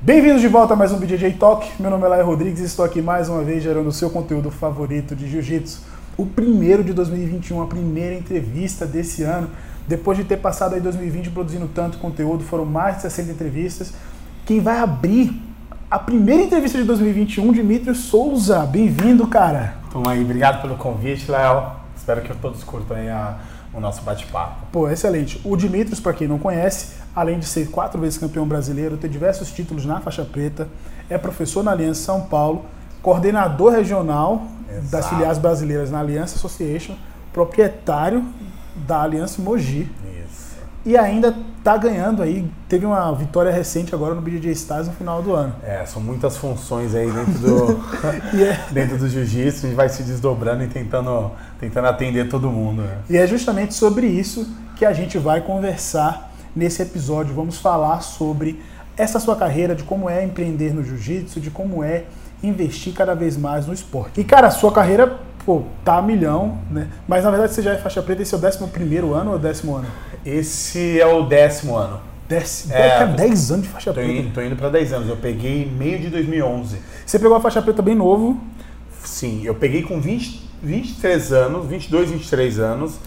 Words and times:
Bem-vindos 0.00 0.40
de 0.40 0.46
volta 0.46 0.74
a 0.74 0.76
mais 0.76 0.92
um 0.92 0.96
BJJ 0.96 1.32
Talk. 1.32 1.72
Meu 1.80 1.90
nome 1.90 2.04
é 2.04 2.08
Laia 2.08 2.22
Rodrigues 2.22 2.60
e 2.60 2.64
estou 2.64 2.84
aqui 2.84 3.02
mais 3.02 3.28
uma 3.28 3.42
vez 3.42 3.64
gerando 3.64 3.88
o 3.88 3.92
seu 3.92 4.08
conteúdo 4.08 4.48
favorito 4.48 5.16
de 5.16 5.28
Jiu-Jitsu. 5.28 5.82
O 6.16 6.24
primeiro 6.24 6.84
de 6.84 6.92
2021, 6.92 7.60
a 7.60 7.66
primeira 7.66 8.14
entrevista 8.14 8.86
desse 8.86 9.24
ano. 9.24 9.50
Depois 9.88 10.16
de 10.16 10.22
ter 10.22 10.36
passado 10.36 10.76
aí 10.76 10.80
2020 10.80 11.30
produzindo 11.30 11.68
tanto 11.74 11.98
conteúdo, 11.98 12.44
foram 12.44 12.64
mais 12.64 12.96
de 12.96 13.02
60 13.02 13.32
entrevistas. 13.32 13.92
Quem 14.46 14.60
vai 14.60 14.78
abrir 14.78 15.32
a 15.90 15.98
primeira 15.98 16.44
entrevista 16.44 16.78
de 16.78 16.84
2021, 16.84 17.52
Dimitri 17.52 17.92
Souza. 17.96 18.60
Bem-vindo, 18.60 19.26
cara. 19.26 19.74
Tamo 19.92 20.08
aí, 20.08 20.22
obrigado 20.22 20.62
pelo 20.62 20.76
convite, 20.76 21.28
Léo. 21.28 21.72
Espero 21.96 22.22
que 22.22 22.32
todos 22.36 22.62
curtam 22.62 22.96
aí 22.96 23.08
a, 23.08 23.36
o 23.74 23.80
nosso 23.80 24.02
bate-papo. 24.02 24.64
Pô, 24.70 24.88
excelente. 24.88 25.40
O 25.44 25.56
Dimitris, 25.56 25.98
para 25.98 26.12
quem 26.12 26.28
não 26.28 26.38
conhece, 26.38 26.97
além 27.18 27.38
de 27.40 27.46
ser 27.46 27.68
quatro 27.68 28.00
vezes 28.00 28.16
campeão 28.16 28.46
brasileiro, 28.46 28.96
ter 28.96 29.08
diversos 29.08 29.50
títulos 29.50 29.84
na 29.84 30.00
faixa 30.00 30.24
preta, 30.24 30.68
é 31.10 31.18
professor 31.18 31.64
na 31.64 31.72
Aliança 31.72 32.02
São 32.02 32.20
Paulo, 32.22 32.64
coordenador 33.02 33.72
regional 33.72 34.46
Exato. 34.70 34.88
das 34.88 35.08
filiais 35.08 35.38
brasileiras 35.38 35.90
na 35.90 35.98
Aliança 35.98 36.36
Association, 36.36 36.94
proprietário 37.32 38.24
da 38.86 39.02
Aliança 39.02 39.42
Mogi. 39.42 39.90
Isso. 40.24 40.56
E 40.86 40.96
ainda 40.96 41.34
tá 41.64 41.76
ganhando 41.76 42.22
aí, 42.22 42.48
teve 42.68 42.86
uma 42.86 43.12
vitória 43.12 43.50
recente 43.50 43.92
agora 43.92 44.14
no 44.14 44.22
BJJ 44.22 44.52
Stars 44.52 44.86
no 44.86 44.92
final 44.92 45.20
do 45.20 45.34
ano. 45.34 45.54
É, 45.64 45.84
são 45.86 46.00
muitas 46.00 46.36
funções 46.36 46.94
aí 46.94 47.10
dentro 47.10 47.32
do, 47.32 47.80
E 48.32 48.44
é, 48.44 48.64
dentro 48.70 48.96
do 48.96 49.08
jiu-jitsu, 49.08 49.66
a 49.66 49.68
gente 49.68 49.76
vai 49.76 49.88
se 49.88 50.04
desdobrando 50.04 50.62
e 50.62 50.68
tentando, 50.68 51.32
tentando 51.58 51.88
atender 51.88 52.28
todo 52.28 52.48
mundo. 52.48 52.82
Né? 52.82 52.98
e 53.10 53.16
é 53.16 53.26
justamente 53.26 53.74
sobre 53.74 54.06
isso 54.06 54.48
que 54.76 54.84
a 54.84 54.92
gente 54.92 55.18
vai 55.18 55.40
conversar 55.40 56.27
nesse 56.54 56.82
episódio. 56.82 57.34
Vamos 57.34 57.58
falar 57.58 58.00
sobre 58.02 58.60
essa 58.96 59.20
sua 59.20 59.36
carreira, 59.36 59.74
de 59.74 59.82
como 59.84 60.08
é 60.10 60.24
empreender 60.24 60.74
no 60.74 60.82
jiu-jitsu, 60.82 61.40
de 61.40 61.50
como 61.50 61.82
é 61.84 62.04
investir 62.42 62.92
cada 62.92 63.14
vez 63.14 63.36
mais 63.36 63.66
no 63.66 63.72
esporte. 63.72 64.20
E, 64.20 64.24
cara, 64.24 64.48
a 64.48 64.50
sua 64.50 64.72
carreira, 64.72 65.18
pô, 65.44 65.62
tá 65.84 65.98
a 65.98 66.02
milhão, 66.02 66.58
né? 66.70 66.88
Mas 67.06 67.24
na 67.24 67.30
verdade 67.30 67.52
você 67.54 67.62
já 67.62 67.72
é 67.72 67.76
faixa 67.78 68.02
preta, 68.02 68.22
esse 68.22 68.34
é 68.34 68.38
o 68.38 68.40
décimo 68.40 68.68
primeiro 68.68 69.14
ano 69.14 69.30
ou 69.30 69.36
é 69.36 69.38
décimo 69.40 69.76
ano? 69.76 69.86
Esse 70.24 71.00
é 71.00 71.06
o 71.06 71.22
décimo 71.26 71.76
ano. 71.76 72.00
É, 72.70 72.88
cara, 72.90 73.08
tô- 73.08 73.16
10 73.16 73.50
anos 73.52 73.66
de 73.66 73.72
faixa 73.72 73.90
Tô 73.90 73.94
preta. 73.94 74.12
indo, 74.12 74.34
tô 74.34 74.42
indo 74.42 74.54
para 74.56 74.68
10 74.68 74.92
anos. 74.92 75.08
Eu 75.08 75.16
peguei 75.16 75.64
meio 75.66 75.98
de 75.98 76.08
2011. 76.10 76.76
Você 77.06 77.18
pegou 77.18 77.36
a 77.36 77.40
faixa 77.40 77.62
preta 77.62 77.80
bem 77.82 77.94
novo, 77.94 78.38
Sim, 79.04 79.42
eu 79.44 79.54
peguei 79.54 79.82
com 79.82 79.98
20, 80.00 80.46
23 80.62 81.32
anos, 81.32 81.66
22, 81.66 82.10
23 82.10 82.58
anos. 82.58 82.98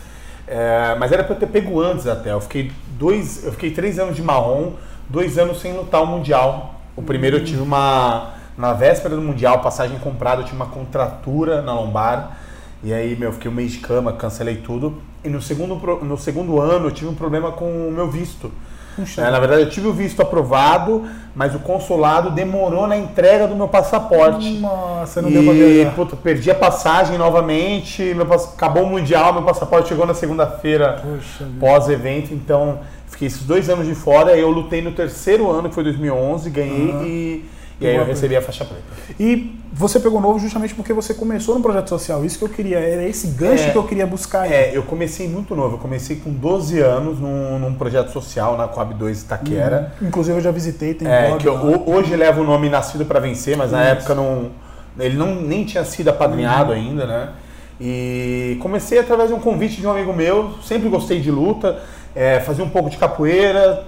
É, 0.53 0.97
mas 0.99 1.13
era 1.13 1.23
para 1.23 1.33
eu 1.33 1.39
ter 1.39 1.47
pego 1.47 1.79
antes 1.79 2.05
até. 2.05 2.33
Eu 2.33 2.41
fiquei 2.41 2.73
dois, 2.99 3.45
eu 3.45 3.53
fiquei 3.53 3.71
três 3.71 3.97
anos 3.97 4.17
de 4.17 4.21
marrom, 4.21 4.73
dois 5.07 5.37
anos 5.37 5.61
sem 5.61 5.71
lutar 5.71 6.03
o 6.03 6.05
mundial. 6.05 6.75
O 6.93 7.01
primeiro 7.01 7.37
eu 7.37 7.45
tive 7.45 7.61
uma 7.61 8.33
na 8.57 8.73
véspera 8.73 9.15
do 9.15 9.21
mundial, 9.21 9.61
passagem 9.61 9.97
comprada, 9.99 10.41
eu 10.41 10.45
tive 10.45 10.57
uma 10.57 10.65
contratura 10.65 11.61
na 11.61 11.73
lombar. 11.73 12.37
E 12.83 12.93
aí, 12.93 13.15
meu, 13.15 13.29
eu 13.29 13.33
fiquei 13.33 13.49
um 13.49 13.53
mês 13.53 13.71
de 13.71 13.77
cama, 13.77 14.11
cancelei 14.11 14.57
tudo. 14.57 15.01
E 15.23 15.29
no 15.29 15.41
segundo, 15.41 15.75
no 16.03 16.17
segundo 16.17 16.59
ano 16.59 16.87
eu 16.87 16.91
tive 16.91 17.09
um 17.09 17.15
problema 17.15 17.53
com 17.53 17.87
o 17.87 17.91
meu 17.91 18.11
visto. 18.11 18.51
Puxa. 18.95 19.21
É, 19.21 19.31
na 19.31 19.39
verdade, 19.39 19.61
eu 19.63 19.69
tive 19.69 19.87
o 19.87 19.93
visto 19.93 20.21
aprovado, 20.21 21.05
mas 21.35 21.55
o 21.55 21.59
consulado 21.59 22.29
demorou 22.31 22.87
na 22.87 22.97
entrega 22.97 23.47
do 23.47 23.55
meu 23.55 23.67
passaporte. 23.67 24.57
Nossa, 24.59 25.21
não 25.21 25.31
deu 25.31 25.43
pra 25.43 25.53
E, 25.53 25.75
viajar. 25.75 25.95
puta, 25.95 26.15
perdi 26.15 26.51
a 26.51 26.55
passagem 26.55 27.17
novamente, 27.17 28.01
meu 28.13 28.27
acabou 28.33 28.83
o 28.83 28.87
Mundial, 28.89 29.33
meu 29.33 29.43
passaporte 29.43 29.89
chegou 29.89 30.05
na 30.05 30.13
segunda-feira 30.13 31.01
pós-evento, 31.59 32.33
então 32.33 32.79
fiquei 33.07 33.27
esses 33.27 33.43
dois 33.43 33.69
anos 33.69 33.85
de 33.87 33.95
fora, 33.95 34.35
eu 34.35 34.49
lutei 34.49 34.81
no 34.81 34.91
terceiro 34.91 35.49
ano, 35.49 35.69
que 35.69 35.75
foi 35.75 35.83
2011, 35.83 36.49
ganhei 36.49 36.91
Aham. 36.91 37.03
e, 37.05 37.45
e 37.81 37.87
aí 37.87 37.95
eu 37.95 38.05
recebi 38.05 38.35
a 38.35 38.41
faixa 38.41 38.63
preta. 38.63 38.83
E 39.19 39.59
você 39.73 39.99
pegou 39.99 40.21
novo 40.21 40.37
justamente 40.39 40.75
porque 40.75 40.93
você 40.93 41.13
começou 41.13 41.55
no 41.55 41.61
projeto 41.61 41.89
social. 41.89 42.23
Isso 42.23 42.37
que 42.37 42.45
eu 42.45 42.49
queria, 42.49 42.77
era 42.79 43.03
esse 43.03 43.27
gancho 43.27 43.63
É. 43.65 43.69
que 43.71 43.77
eu 43.77 43.83
queria 43.83 44.05
buscar 44.05 44.41
aí. 44.41 44.53
É, 44.53 44.71
eu 44.77 44.83
comecei 44.83 45.27
muito 45.27 45.55
novo, 45.55 45.75
eu 45.75 45.79
comecei 45.79 46.17
com 46.17 46.31
12 46.31 46.79
anos 46.79 47.19
num, 47.19 47.57
num 47.59 47.73
projeto 47.73 48.11
social 48.11 48.55
na 48.55 48.67
Coab 48.67 48.93
2 48.93 49.23
Itaquera. 49.23 49.93
Inclusive 50.01 50.37
eu 50.37 50.41
já 50.41 50.51
visitei, 50.51 50.93
tem 50.93 51.07
É, 51.07 51.27
blog 51.27 51.41
que 51.41 51.47
eu- 51.47 51.83
hoje 51.87 52.15
leva 52.15 52.39
o 52.39 52.43
nome 52.43 52.69
Nascido 52.69 53.03
para 53.05 53.19
Vencer, 53.19 53.57
mas 53.57 53.71
na 53.71 53.81
Isso. 53.83 53.91
época 53.93 54.15
não, 54.15 54.51
ele 54.99 55.17
não, 55.17 55.33
nem 55.35 55.65
tinha 55.65 55.83
sido 55.83 56.09
apadrinhado 56.09 56.71
ainda, 56.71 57.05
né? 57.07 57.29
E 57.79 58.57
comecei 58.61 58.99
através 58.99 59.29
de 59.29 59.33
um 59.35 59.39
convite 59.39 59.81
de 59.81 59.87
um 59.87 59.91
amigo 59.91 60.13
meu, 60.13 60.51
sempre 60.63 60.87
gostei 60.87 61.19
de 61.19 61.31
luta, 61.31 61.79
é, 62.15 62.39
fazia 62.41 62.63
um 62.63 62.69
pouco 62.69 62.89
de 62.91 62.97
capoeira. 62.97 63.83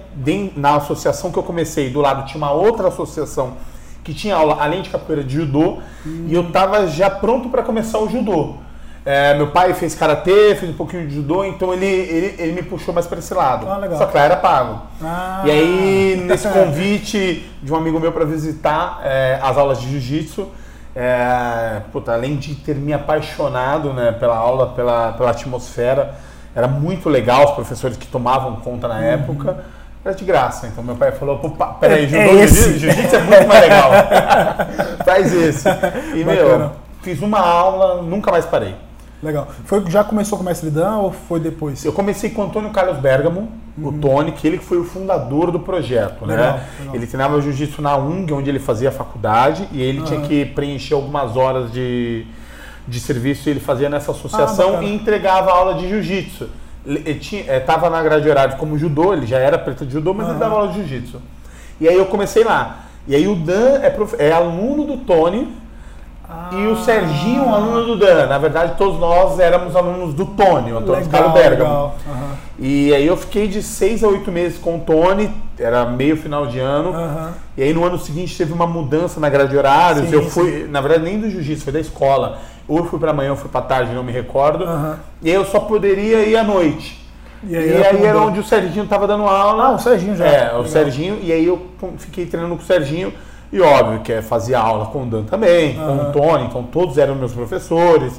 Na 0.56 0.76
associação 0.76 1.30
que 1.30 1.38
eu 1.38 1.42
comecei, 1.44 1.90
do 1.90 2.00
lado 2.00 2.26
tinha 2.26 2.38
uma 2.38 2.50
outra 2.50 2.88
associação 2.88 3.52
que 4.04 4.12
tinha 4.12 4.36
aula, 4.36 4.58
além 4.60 4.82
de 4.82 4.90
capoeira, 4.90 5.24
de 5.24 5.34
judô, 5.34 5.78
e 6.04 6.34
eu 6.34 6.52
tava 6.52 6.86
já 6.86 7.08
pronto 7.08 7.48
para 7.48 7.62
começar 7.62 7.98
o 7.98 8.08
judô. 8.08 8.56
É, 9.06 9.34
meu 9.34 9.48
pai 9.48 9.74
fez 9.74 9.94
karatê, 9.94 10.54
fez 10.54 10.70
um 10.70 10.76
pouquinho 10.76 11.06
de 11.06 11.16
judô, 11.16 11.44
então 11.44 11.74
ele, 11.74 11.84
ele, 11.84 12.34
ele 12.38 12.52
me 12.52 12.62
puxou 12.62 12.94
mais 12.94 13.06
para 13.06 13.18
esse 13.18 13.34
lado. 13.34 13.68
Ah, 13.68 13.76
legal. 13.76 13.98
Só 13.98 14.06
que 14.06 14.16
lá 14.16 14.24
era 14.24 14.36
pago. 14.36 14.82
Ah. 15.02 15.42
E 15.44 15.50
aí, 15.50 16.24
nesse 16.26 16.48
convite 16.48 17.50
de 17.62 17.72
um 17.72 17.76
amigo 17.76 18.00
meu 18.00 18.12
para 18.12 18.24
visitar 18.24 19.00
é, 19.04 19.38
as 19.42 19.58
aulas 19.58 19.80
de 19.80 19.90
jiu-jitsu, 19.90 20.48
é, 20.96 21.82
puta, 21.92 22.12
além 22.12 22.36
de 22.36 22.54
ter 22.54 22.76
me 22.76 22.92
apaixonado 22.92 23.92
né, 23.92 24.12
pela 24.12 24.36
aula, 24.36 24.68
pela, 24.68 25.12
pela 25.12 25.30
atmosfera, 25.30 26.14
era 26.54 26.68
muito 26.68 27.08
legal 27.08 27.44
os 27.44 27.50
professores 27.50 27.96
que 27.96 28.06
tomavam 28.06 28.56
conta 28.56 28.88
na 28.88 29.02
época. 29.04 29.64
Era 30.04 30.14
de 30.14 30.24
graça. 30.24 30.66
Então 30.66 30.84
meu 30.84 30.96
pai 30.96 31.12
falou, 31.12 31.38
peraí, 31.80 32.04
É- 32.04 32.08
judô, 32.08 32.38
é 32.42 32.46
jiu-jitsu 32.46 33.16
é 33.16 33.20
muito 33.22 33.48
mais 33.48 33.60
legal. 33.62 33.90
Faz 35.04 35.32
esse. 35.32 35.68
E, 36.14 36.24
meu, 36.24 36.26
Bacana. 36.48 36.72
fiz 37.02 37.20
uma 37.22 37.38
aula, 37.40 38.02
nunca 38.02 38.30
mais 38.30 38.44
parei. 38.44 38.74
Legal. 39.22 39.48
Foi, 39.64 39.82
já 39.90 40.04
começou 40.04 40.36
com 40.36 40.42
o 40.44 40.46
Mestre 40.46 40.68
Dan 40.70 40.96
ou 40.98 41.10
foi 41.12 41.40
depois? 41.40 41.82
Eu 41.82 41.92
comecei 41.94 42.28
com 42.28 42.42
o 42.42 42.44
Antônio 42.44 42.68
Carlos 42.70 42.98
Bergamo, 42.98 43.50
o 43.82 43.90
Tony, 43.92 44.32
que 44.32 44.46
ele 44.46 44.58
que 44.58 44.64
foi 44.64 44.76
o 44.76 44.84
fundador 44.84 45.50
do 45.50 45.58
projeto, 45.58 46.26
Legal, 46.26 46.44
né? 46.58 46.64
legal. 46.80 46.94
Ele 46.94 47.06
treinava 47.06 47.40
jiu-jitsu 47.40 47.80
na 47.80 47.96
UNG, 47.96 48.30
onde 48.34 48.50
ele 48.50 48.58
fazia 48.58 48.90
a 48.90 48.92
faculdade, 48.92 49.66
e 49.72 49.80
ele 49.80 50.02
tinha 50.02 50.18
Aham. 50.18 50.28
que 50.28 50.44
preencher 50.44 50.92
algumas 50.92 51.34
horas 51.38 51.72
de, 51.72 52.26
de 52.86 53.00
serviço 53.00 53.48
e 53.48 53.52
ele 53.52 53.60
fazia 53.60 53.88
nessa 53.88 54.12
Ah, 54.12 54.14
associação 54.14 54.72
bacana. 54.72 54.88
e 54.88 54.94
entregava 54.94 55.50
aula 55.52 55.74
de 55.76 55.88
jiu-jitsu. 55.88 56.46
Ele 56.86 57.02
ele 57.06 57.18
tinha, 57.18 57.44
eh, 57.46 57.60
tava 57.60 57.88
na 57.90 58.02
grade 58.02 58.28
horária 58.28 58.56
como 58.56 58.78
judô, 58.78 59.12
ele 59.12 59.26
já 59.26 59.38
era 59.38 59.58
preto 59.58 59.86
de 59.86 59.92
judô, 59.92 60.12
mas 60.12 60.26
ele 60.26 60.32
Aham. 60.36 60.40
dava 60.40 60.54
aula 60.56 60.68
de 60.68 60.74
jiu-jitsu. 60.80 61.20
E 61.80 61.88
aí 61.88 61.96
eu 61.96 62.06
comecei 62.06 62.44
lá. 62.44 62.80
E 63.06 63.14
aí 63.14 63.26
o 63.26 63.34
Dan 63.34 63.80
é, 63.82 63.90
prof- 63.90 64.16
é 64.18 64.32
aluno 64.32 64.84
do 64.84 64.98
Tony, 64.98 65.48
e 66.52 66.66
o 66.66 66.76
Serginho, 66.76 67.44
um 67.44 67.54
aluno 67.54 67.84
do 67.86 67.96
Dan. 67.98 68.26
Na 68.26 68.38
verdade, 68.38 68.74
todos 68.78 68.98
nós 68.98 69.38
éramos 69.38 69.76
alunos 69.76 70.14
do 70.14 70.24
Tony, 70.24 70.72
o 70.72 70.78
Antônio 70.78 71.06
Carlos 71.08 71.32
Bergamo. 71.32 71.70
Aham, 71.70 72.36
E 72.58 72.94
aí 72.94 73.06
eu 73.06 73.16
fiquei 73.16 73.46
de 73.46 73.62
seis 73.62 74.02
a 74.02 74.08
oito 74.08 74.32
meses 74.32 74.58
com 74.58 74.76
o 74.76 74.80
Tony, 74.80 75.30
era 75.58 75.84
meio 75.84 76.16
final 76.16 76.46
de 76.46 76.58
ano. 76.58 76.94
aham. 76.94 77.32
E 77.56 77.62
aí 77.62 77.72
no 77.74 77.84
ano 77.84 77.98
seguinte 77.98 78.36
teve 78.36 78.52
uma 78.52 78.66
mudança 78.66 79.20
na 79.20 79.28
grade 79.28 79.50
de 79.50 79.56
horários. 79.56 80.08
Sim, 80.08 80.14
eu 80.14 80.22
fui, 80.30 80.66
na 80.68 80.80
verdade, 80.80 81.04
nem 81.04 81.20
do 81.20 81.28
jiu-jitsu, 81.30 81.64
foi 81.64 81.72
da 81.72 81.80
escola. 81.80 82.38
Ou 82.66 82.78
eu 82.78 82.84
fui 82.84 82.98
pra 82.98 83.12
manhã 83.12 83.30
ou 83.30 83.36
fui 83.36 83.48
pra 83.50 83.60
tarde, 83.60 83.92
não 83.92 84.02
me 84.02 84.12
recordo. 84.12 84.64
Aham. 84.64 84.98
E 85.22 85.28
aí 85.28 85.34
eu 85.34 85.44
só 85.44 85.60
poderia 85.60 86.24
ir 86.24 86.36
à 86.36 86.42
noite. 86.42 87.04
E 87.42 87.52
E 87.52 87.56
aí, 87.56 87.84
aí, 87.84 88.04
era 88.04 88.18
onde 88.20 88.40
o 88.40 88.44
Serginho 88.44 88.86
tava 88.86 89.06
dando 89.06 89.24
aula. 89.24 89.64
Ah, 89.64 89.70
o 89.72 89.78
Serginho 89.78 90.16
já. 90.16 90.26
É, 90.26 90.44
o 90.52 90.56
Legal. 90.58 90.66
Serginho. 90.66 91.18
E 91.22 91.30
aí 91.30 91.44
eu 91.44 91.60
fiquei 91.98 92.24
treinando 92.26 92.56
com 92.56 92.62
o 92.62 92.66
Serginho. 92.66 93.12
E 93.52 93.60
óbvio 93.60 94.00
que 94.00 94.12
é, 94.12 94.20
fazia 94.20 94.58
aula 94.58 94.86
com 94.86 95.04
o 95.04 95.06
Dan 95.06 95.22
também, 95.24 95.74
com 95.74 95.80
Aham. 95.82 96.08
o 96.08 96.12
Tony, 96.12 96.44
então 96.46 96.62
todos 96.64 96.98
eram 96.98 97.14
meus 97.14 97.32
professores. 97.32 98.12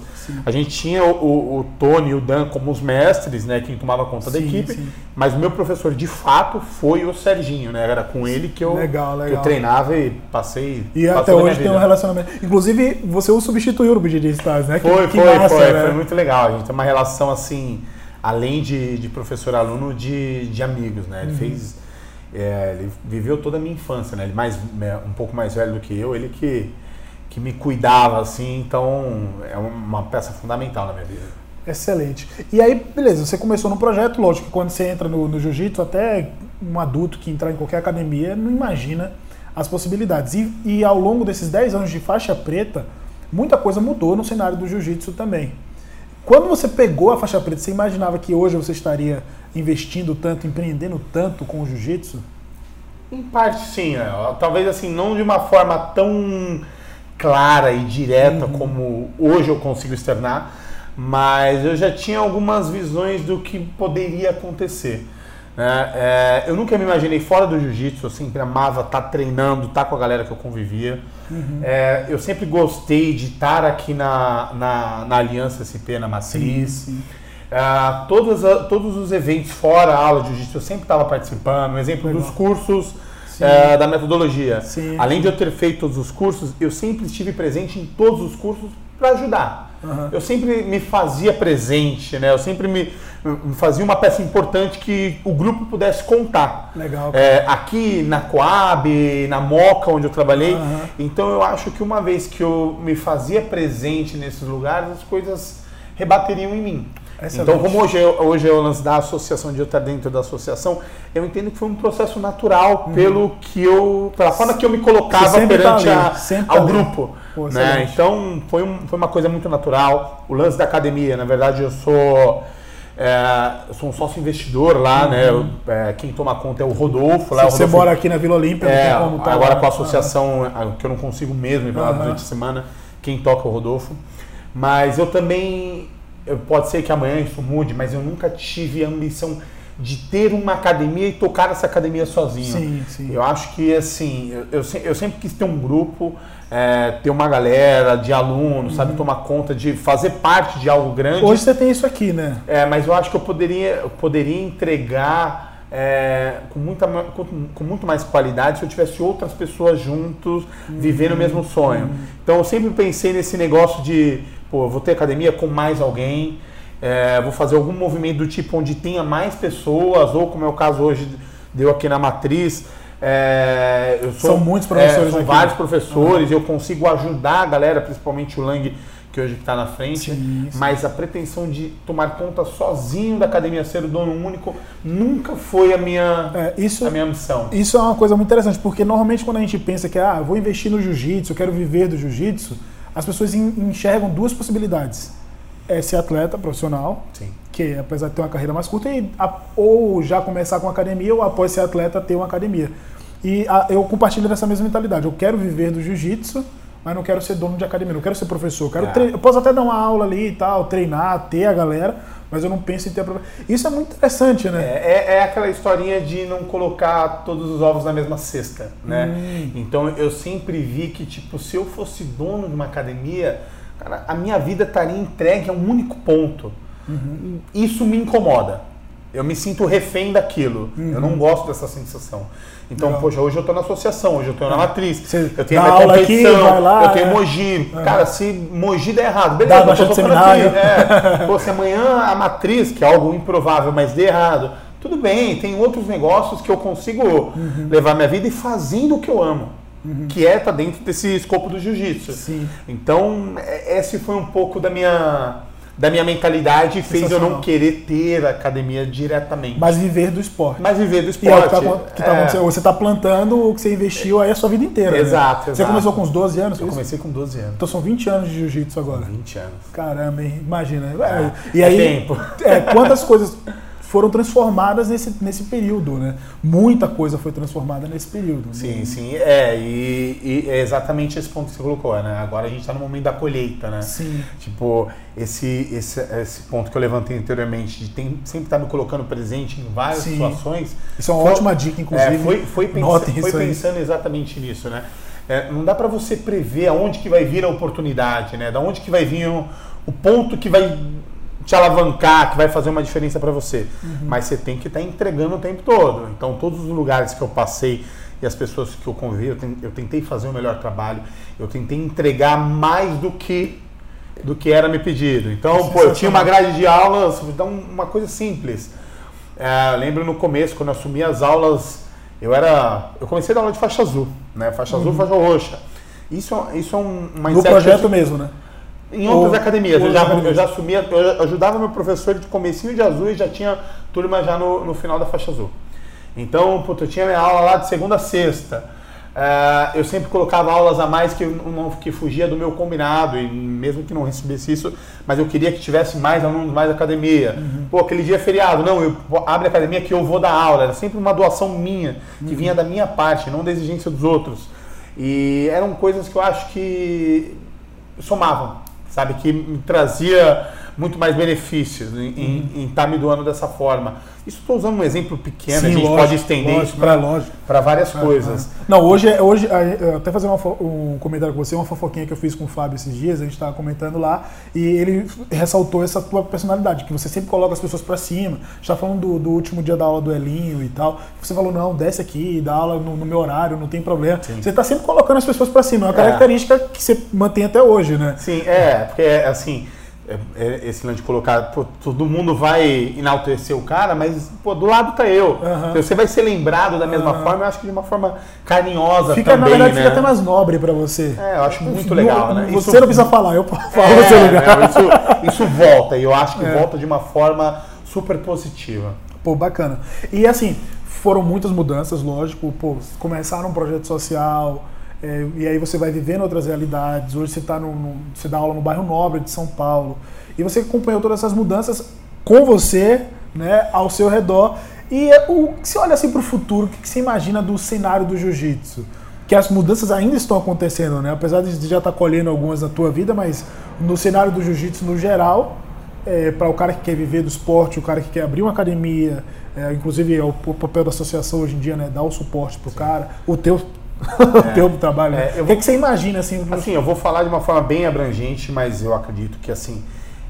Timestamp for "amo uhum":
249.22-250.08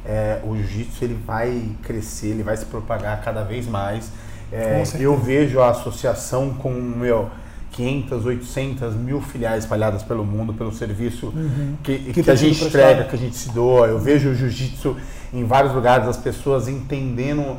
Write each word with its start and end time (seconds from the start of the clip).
é, 0.05 0.39
o 0.43 0.55
jiu-jitsu 0.55 1.03
ele 1.03 1.19
vai 1.25 1.71
crescer, 1.81 2.27
ele 2.27 2.43
vai 2.43 2.55
se 2.55 2.65
propagar 2.65 3.21
cada 3.21 3.43
vez 3.43 3.67
mais. 3.67 4.11
É, 4.51 4.83
eu 4.99 5.17
vejo 5.17 5.59
a 5.59 5.71
associação 5.71 6.53
com 6.53 6.71
meu 6.71 7.29
500, 7.71 8.25
800 8.25 8.95
mil 8.95 9.19
filiais 9.19 9.63
espalhadas 9.63 10.01
pelo 10.03 10.23
mundo 10.23 10.53
pelo 10.53 10.71
serviço 10.71 11.27
uhum. 11.35 11.75
que, 11.83 11.97
que, 11.97 12.23
que 12.23 12.31
a 12.31 12.35
gente 12.35 12.63
entrega, 12.63 13.03
que 13.03 13.15
a 13.15 13.19
gente 13.19 13.35
se 13.35 13.51
doa. 13.51 13.87
Eu 13.87 13.99
vejo 13.99 14.29
o 14.29 14.35
jiu-jitsu 14.35 14.95
em 15.33 15.43
vários 15.43 15.73
lugares, 15.73 16.07
as 16.07 16.15
pessoas 16.15 16.67
entendendo, 16.67 17.57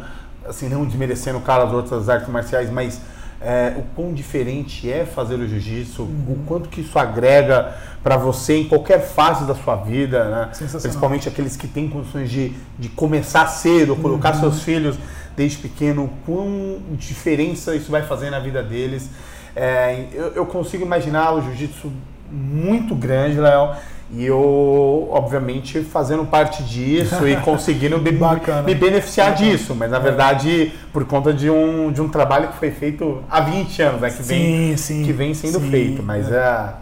assim, 0.48 0.68
não 0.68 0.86
desmerecendo 0.86 1.38
o 1.38 1.42
cara 1.42 1.64
das 1.64 1.74
outras 1.74 2.08
artes 2.08 2.28
marciais, 2.28 2.70
mas 2.70 3.00
é, 3.40 3.74
o 3.76 3.82
quão 3.94 4.12
diferente 4.12 4.90
é 4.90 5.04
fazer 5.04 5.34
o 5.34 5.46
jiu-jitsu, 5.46 6.02
uhum. 6.02 6.24
o 6.28 6.44
quanto 6.46 6.68
que 6.68 6.80
isso 6.80 6.98
agrega 6.98 7.74
para 8.02 8.16
você 8.16 8.58
em 8.58 8.68
qualquer 8.68 9.00
fase 9.00 9.44
da 9.44 9.54
sua 9.54 9.76
vida, 9.76 10.24
né? 10.24 10.50
principalmente 10.80 11.28
aqueles 11.28 11.56
que 11.56 11.66
têm 11.66 11.88
condições 11.88 12.30
de, 12.30 12.52
de 12.78 12.88
começar 12.88 13.46
cedo, 13.48 13.92
uhum. 13.94 14.02
colocar 14.02 14.34
seus 14.34 14.62
filhos 14.62 14.96
desde 15.36 15.58
pequeno, 15.58 16.04
o 16.04 16.08
quão 16.24 16.78
diferença 16.92 17.74
isso 17.74 17.90
vai 17.90 18.02
fazer 18.02 18.30
na 18.30 18.38
vida 18.38 18.62
deles. 18.62 19.10
É, 19.54 20.06
eu, 20.12 20.32
eu 20.32 20.46
consigo 20.46 20.84
imaginar 20.84 21.32
o 21.32 21.42
jiu-jitsu 21.42 21.92
muito 22.30 22.94
grande, 22.94 23.38
Léo, 23.38 23.76
e 24.12 24.24
eu, 24.24 25.08
obviamente, 25.10 25.82
fazendo 25.82 26.24
parte 26.24 26.62
disso 26.62 27.26
e 27.26 27.36
conseguindo 27.42 27.98
me, 27.98 28.12
me 28.12 28.74
beneficiar 28.74 29.30
Bacana. 29.32 29.50
disso, 29.50 29.74
mas 29.74 29.90
na 29.90 29.98
verdade 29.98 30.72
por 30.92 31.04
conta 31.04 31.32
de 31.32 31.50
um, 31.50 31.90
de 31.90 32.00
um 32.00 32.08
trabalho 32.08 32.48
que 32.48 32.56
foi 32.56 32.70
feito 32.70 33.22
há 33.28 33.40
20 33.40 33.82
anos, 33.82 34.00
né? 34.00 34.10
que, 34.10 34.22
vem, 34.22 34.76
sim, 34.76 35.04
que 35.04 35.12
vem 35.12 35.34
sendo 35.34 35.58
sim, 35.58 35.70
feito. 35.70 36.02
Mas 36.02 36.30
é. 36.30 36.74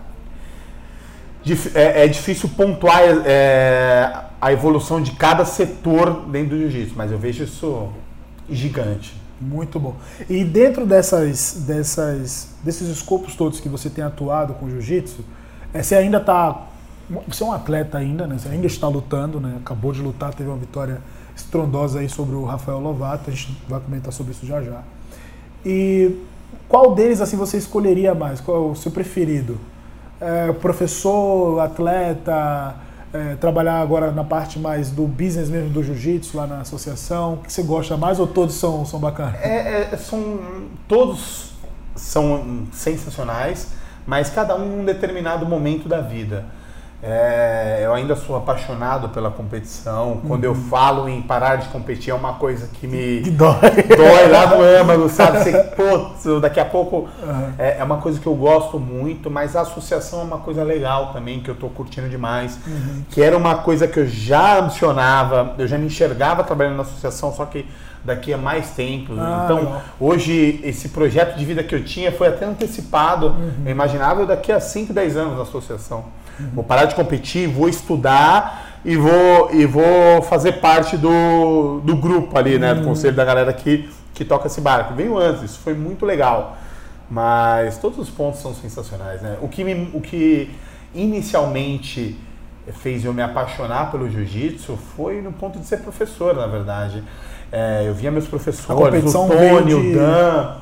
É, 1.74 2.02
é, 2.02 2.04
é 2.04 2.08
difícil 2.08 2.48
pontuar 2.50 3.02
é, 3.24 4.12
a 4.40 4.52
evolução 4.52 5.00
de 5.00 5.12
cada 5.12 5.44
setor 5.44 6.26
dentro 6.26 6.50
do 6.50 6.58
jiu-jitsu, 6.58 6.94
mas 6.96 7.10
eu 7.10 7.18
vejo 7.18 7.44
isso 7.44 7.88
gigante. 8.48 9.14
Muito 9.40 9.80
bom. 9.80 9.96
E 10.28 10.44
dentro 10.44 10.86
dessas, 10.86 11.64
dessas, 11.66 12.54
desses 12.62 12.88
escopos 12.88 13.34
todos 13.34 13.60
que 13.60 13.68
você 13.68 13.90
tem 13.90 14.04
atuado 14.04 14.54
com 14.54 14.70
jiu-jitsu, 14.70 15.24
é, 15.72 15.82
você 15.82 15.96
ainda 15.96 16.18
está 16.18 16.68
você 17.28 17.42
é 17.42 17.46
um 17.46 17.52
atleta 17.52 17.98
ainda, 17.98 18.26
né? 18.26 18.36
Você 18.38 18.48
ainda 18.48 18.66
está 18.66 18.88
lutando, 18.88 19.40
né? 19.40 19.56
Acabou 19.60 19.92
de 19.92 20.00
lutar, 20.00 20.32
teve 20.32 20.48
uma 20.48 20.58
vitória 20.58 21.00
estrondosa 21.36 22.00
aí 22.00 22.08
sobre 22.08 22.34
o 22.34 22.44
Rafael 22.44 22.78
Lovato. 22.78 23.30
A 23.30 23.32
gente 23.32 23.56
vai 23.68 23.80
comentar 23.80 24.12
sobre 24.12 24.32
isso 24.32 24.46
já 24.46 24.62
já. 24.62 24.82
E 25.64 26.16
qual 26.68 26.94
deles 26.94 27.20
assim 27.20 27.36
você 27.36 27.56
escolheria 27.56 28.14
mais? 28.14 28.40
Qual 28.40 28.56
é 28.56 28.70
o 28.72 28.74
seu 28.74 28.90
preferido? 28.90 29.58
É, 30.20 30.52
professor, 30.52 31.60
atleta, 31.60 32.76
é, 33.12 33.34
trabalhar 33.36 33.80
agora 33.80 34.10
na 34.10 34.24
parte 34.24 34.58
mais 34.58 34.90
do 34.90 35.06
business 35.06 35.48
mesmo 35.48 35.70
do 35.70 35.82
jiu-jitsu 35.82 36.36
lá 36.36 36.46
na 36.46 36.60
associação? 36.60 37.34
O 37.34 37.36
que 37.38 37.52
você 37.52 37.62
gosta 37.62 37.96
mais 37.96 38.18
ou 38.18 38.26
todos 38.26 38.54
são, 38.54 38.84
são 38.84 38.98
bacanas? 38.98 39.40
É, 39.40 39.90
é, 39.92 39.96
são 39.96 40.38
todos 40.88 41.52
são 41.94 42.64
sensacionais, 42.72 43.68
mas 44.06 44.28
cada 44.28 44.56
um 44.56 44.64
em 44.64 44.80
um 44.80 44.84
determinado 44.84 45.46
momento 45.46 45.88
da 45.88 46.00
vida. 46.00 46.44
É, 47.06 47.82
eu 47.84 47.92
ainda 47.92 48.16
sou 48.16 48.34
apaixonado 48.34 49.10
pela 49.10 49.30
competição. 49.30 50.22
Quando 50.26 50.44
uhum. 50.44 50.50
eu 50.50 50.54
falo 50.54 51.06
em 51.06 51.20
parar 51.20 51.56
de 51.56 51.68
competir, 51.68 52.10
é 52.10 52.14
uma 52.14 52.34
coisa 52.34 52.66
que 52.72 52.86
me 52.86 53.20
que 53.20 53.30
dói. 53.30 53.60
dói 53.94 54.28
lá 54.28 54.46
no 54.46 54.62
âmago, 54.62 55.10
sabe? 55.10 55.40
Você, 55.40 55.52
pô, 55.76 56.40
daqui 56.40 56.58
a 56.58 56.64
pouco 56.64 57.06
uhum. 57.22 57.52
é, 57.58 57.76
é, 57.78 57.84
uma 57.84 57.98
coisa 57.98 58.18
que 58.18 58.26
eu 58.26 58.34
gosto 58.34 58.80
muito, 58.80 59.30
mas 59.30 59.54
a 59.54 59.60
associação 59.60 60.20
é 60.20 60.24
uma 60.24 60.38
coisa 60.38 60.64
legal 60.64 61.12
também, 61.12 61.40
que 61.40 61.50
eu 61.50 61.54
estou 61.54 61.68
curtindo 61.68 62.08
demais. 62.08 62.58
Uhum. 62.66 63.04
Que 63.10 63.20
era 63.20 63.36
uma 63.36 63.56
coisa 63.56 63.86
que 63.86 64.00
eu 64.00 64.06
já 64.06 64.60
ambicionava, 64.60 65.54
eu 65.58 65.68
já 65.68 65.76
me 65.76 65.84
enxergava 65.84 66.42
trabalhando 66.42 66.76
na 66.76 66.82
associação, 66.82 67.30
só 67.34 67.44
que 67.44 67.66
daqui 68.02 68.32
a 68.32 68.38
mais 68.38 68.70
tempo. 68.70 69.12
Ah, 69.18 69.42
então, 69.44 69.58
legal. 69.58 69.82
hoje, 70.00 70.58
esse 70.64 70.88
projeto 70.88 71.36
de 71.36 71.44
vida 71.44 71.62
que 71.62 71.74
eu 71.74 71.84
tinha 71.84 72.10
foi 72.10 72.28
até 72.28 72.46
antecipado. 72.46 73.26
Uhum. 73.26 73.52
Eu 73.66 73.72
imaginava 73.72 74.24
daqui 74.24 74.50
a 74.50 74.58
5, 74.58 74.90
10 74.90 75.16
anos 75.18 75.36
na 75.36 75.42
associação. 75.42 76.04
Vou 76.52 76.64
parar 76.64 76.86
de 76.86 76.94
competir, 76.94 77.48
vou 77.48 77.68
estudar 77.68 78.80
e 78.84 78.96
vou, 78.96 79.50
e 79.52 79.64
vou 79.66 80.22
fazer 80.22 80.54
parte 80.54 80.96
do, 80.96 81.80
do 81.80 81.96
grupo 81.96 82.36
ali, 82.38 82.58
né? 82.58 82.74
Do 82.74 82.80
hum. 82.80 82.84
conselho 82.84 83.14
da 83.14 83.24
galera 83.24 83.52
que, 83.52 83.88
que 84.12 84.24
toca 84.24 84.46
esse 84.46 84.60
barco. 84.60 84.94
Veio 84.94 85.16
antes, 85.16 85.42
isso 85.42 85.58
foi 85.60 85.74
muito 85.74 86.04
legal. 86.04 86.56
Mas 87.08 87.78
todos 87.78 87.98
os 87.98 88.10
pontos 88.10 88.40
são 88.40 88.54
sensacionais, 88.54 89.22
né? 89.22 89.36
O 89.40 89.48
que, 89.48 89.62
me, 89.62 89.90
o 89.92 90.00
que 90.00 90.50
inicialmente 90.94 92.18
fez 92.72 93.04
eu 93.04 93.12
me 93.12 93.22
apaixonar 93.22 93.90
pelo 93.90 94.08
jiu-jitsu 94.10 94.78
foi 94.96 95.20
no 95.20 95.32
ponto 95.32 95.58
de 95.58 95.66
ser 95.66 95.78
professor, 95.78 96.34
na 96.34 96.46
verdade. 96.46 97.02
É, 97.52 97.84
eu 97.86 97.94
via 97.94 98.10
meus 98.10 98.26
professores, 98.26 99.14
o 99.14 99.28
Tony, 99.28 99.66
de... 99.66 99.74
o 99.74 99.94
Dan, 99.94 100.56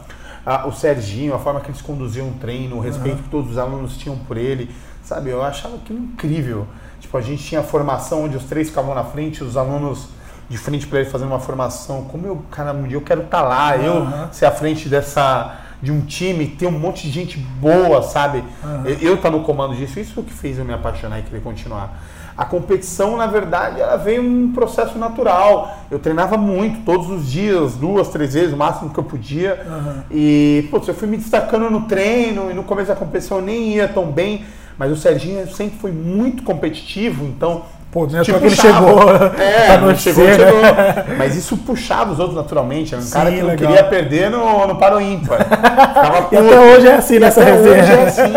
a, 0.45 0.67
o 0.67 0.73
Serginho, 0.73 1.35
a 1.35 1.39
forma 1.39 1.61
que 1.61 1.71
eles 1.71 1.81
conduziam 1.81 2.29
o 2.29 2.33
treino, 2.33 2.77
o 2.77 2.81
respeito 2.81 3.19
uhum. 3.19 3.23
que 3.23 3.29
todos 3.29 3.53
os 3.53 3.59
alunos 3.59 3.97
tinham 3.97 4.17
por 4.17 4.37
ele. 4.37 4.71
Sabe, 5.03 5.31
eu 5.31 5.43
achava 5.43 5.77
aquilo 5.77 5.99
incrível. 5.99 6.67
Tipo, 7.01 7.19
a 7.19 7.21
gente 7.21 7.43
tinha 7.43 7.63
formação 7.63 8.25
onde 8.25 8.37
os 8.37 8.45
três 8.45 8.69
ficavam 8.69 8.95
na 8.95 9.05
frente, 9.05 9.43
os 9.43 9.57
alunos 9.57 10.09
de 10.49 10.57
frente 10.59 10.87
para 10.87 11.01
ele 11.01 11.11
fazendo 11.11 11.29
uma 11.29 11.41
formação. 11.41 12.05
Como 12.05 12.27
eu, 12.27 12.43
cara, 12.51 12.73
um 12.73 12.85
dia 12.85 12.97
eu 12.97 13.01
quero 13.01 13.23
estar 13.23 13.43
tá 13.43 13.49
lá, 13.49 13.75
uhum. 13.77 13.85
eu 13.85 14.29
ser 14.33 14.47
à 14.47 14.51
frente 14.51 14.89
dessa, 14.89 15.57
de 15.83 15.91
um 15.91 16.03
time, 16.03 16.47
ter 16.47 16.67
um 16.67 16.79
monte 16.79 17.03
de 17.03 17.11
gente 17.11 17.39
boa, 17.39 18.03
sabe? 18.03 18.45
Uhum. 18.63 18.85
Eu 19.01 19.15
estar 19.15 19.31
tá 19.31 19.37
no 19.37 19.43
comando 19.43 19.75
disso, 19.75 19.99
isso 19.99 20.19
é 20.19 20.23
o 20.23 20.25
que 20.25 20.33
fez 20.33 20.59
eu 20.59 20.65
me 20.65 20.73
apaixonar 20.73 21.19
e 21.19 21.23
querer 21.23 21.43
continuar. 21.43 21.99
A 22.37 22.45
competição, 22.45 23.17
na 23.17 23.27
verdade, 23.27 23.81
ela 23.81 23.97
veio 23.97 24.23
um 24.23 24.53
processo 24.53 24.97
natural. 24.99 25.77
Eu 25.91 25.99
treinava 25.99 26.39
muito, 26.39 26.85
todos 26.85 27.11
os 27.11 27.31
dias, 27.31 27.75
duas, 27.75 28.09
três 28.09 28.33
vezes, 28.33 28.55
o 28.55 28.57
máximo 28.57 28.91
que 28.91 28.99
eu 28.99 29.05
podia. 29.05 29.67
Uhum. 29.67 30.03
E, 30.11 30.69
putz, 30.71 30.89
eu 30.89 30.95
fui 30.95 31.09
me 31.09 31.19
destacando 31.19 31.69
no 31.71 31.83
treino 31.83 32.51
e 32.51 32.55
no 32.55 32.63
começo 32.63 32.89
da 32.89 32.97
competição 32.97 33.39
eu 33.39 33.45
nem 33.45 33.75
ia 33.75 33.87
tão 33.87 34.07
bem. 34.11 34.45
Mas 34.79 34.91
o 34.91 34.97
Serginho 34.97 35.47
sempre 35.55 35.79
foi 35.79 35.93
muito 35.93 36.43
competitivo, 36.43 37.25
então 37.25 37.63
Pô, 37.91 38.07
não 38.07 38.21
é 38.21 38.23
tipo, 38.23 38.39
que 38.39 38.47
ele 38.47 38.57
chegou. 38.57 39.15
É, 39.39 39.77
não 39.77 39.95
chegou, 39.95 40.25
né? 40.25 40.35
chegou. 40.35 41.17
Mas 41.19 41.37
isso 41.37 41.59
puxava 41.59 42.13
os 42.13 42.19
outros 42.19 42.37
naturalmente. 42.37 42.95
Era 42.95 43.03
um 43.03 43.07
Sim, 43.07 43.13
cara 43.13 43.31
que 43.31 43.43
legal. 43.43 43.49
não 43.51 43.57
queria 43.57 43.85
perder 43.85 44.31
no, 44.31 44.67
no 44.67 44.77
Paro 44.77 44.99
Ímpar. 44.99 45.41
e 46.33 46.37
até 46.37 46.59
hoje 46.59 46.89
é 46.89 46.95
assim 46.95 47.19
nessa 47.19 47.45
resenha. 47.45 47.83
Hoje 47.83 47.93
é 47.93 48.03
assim. 48.05 48.33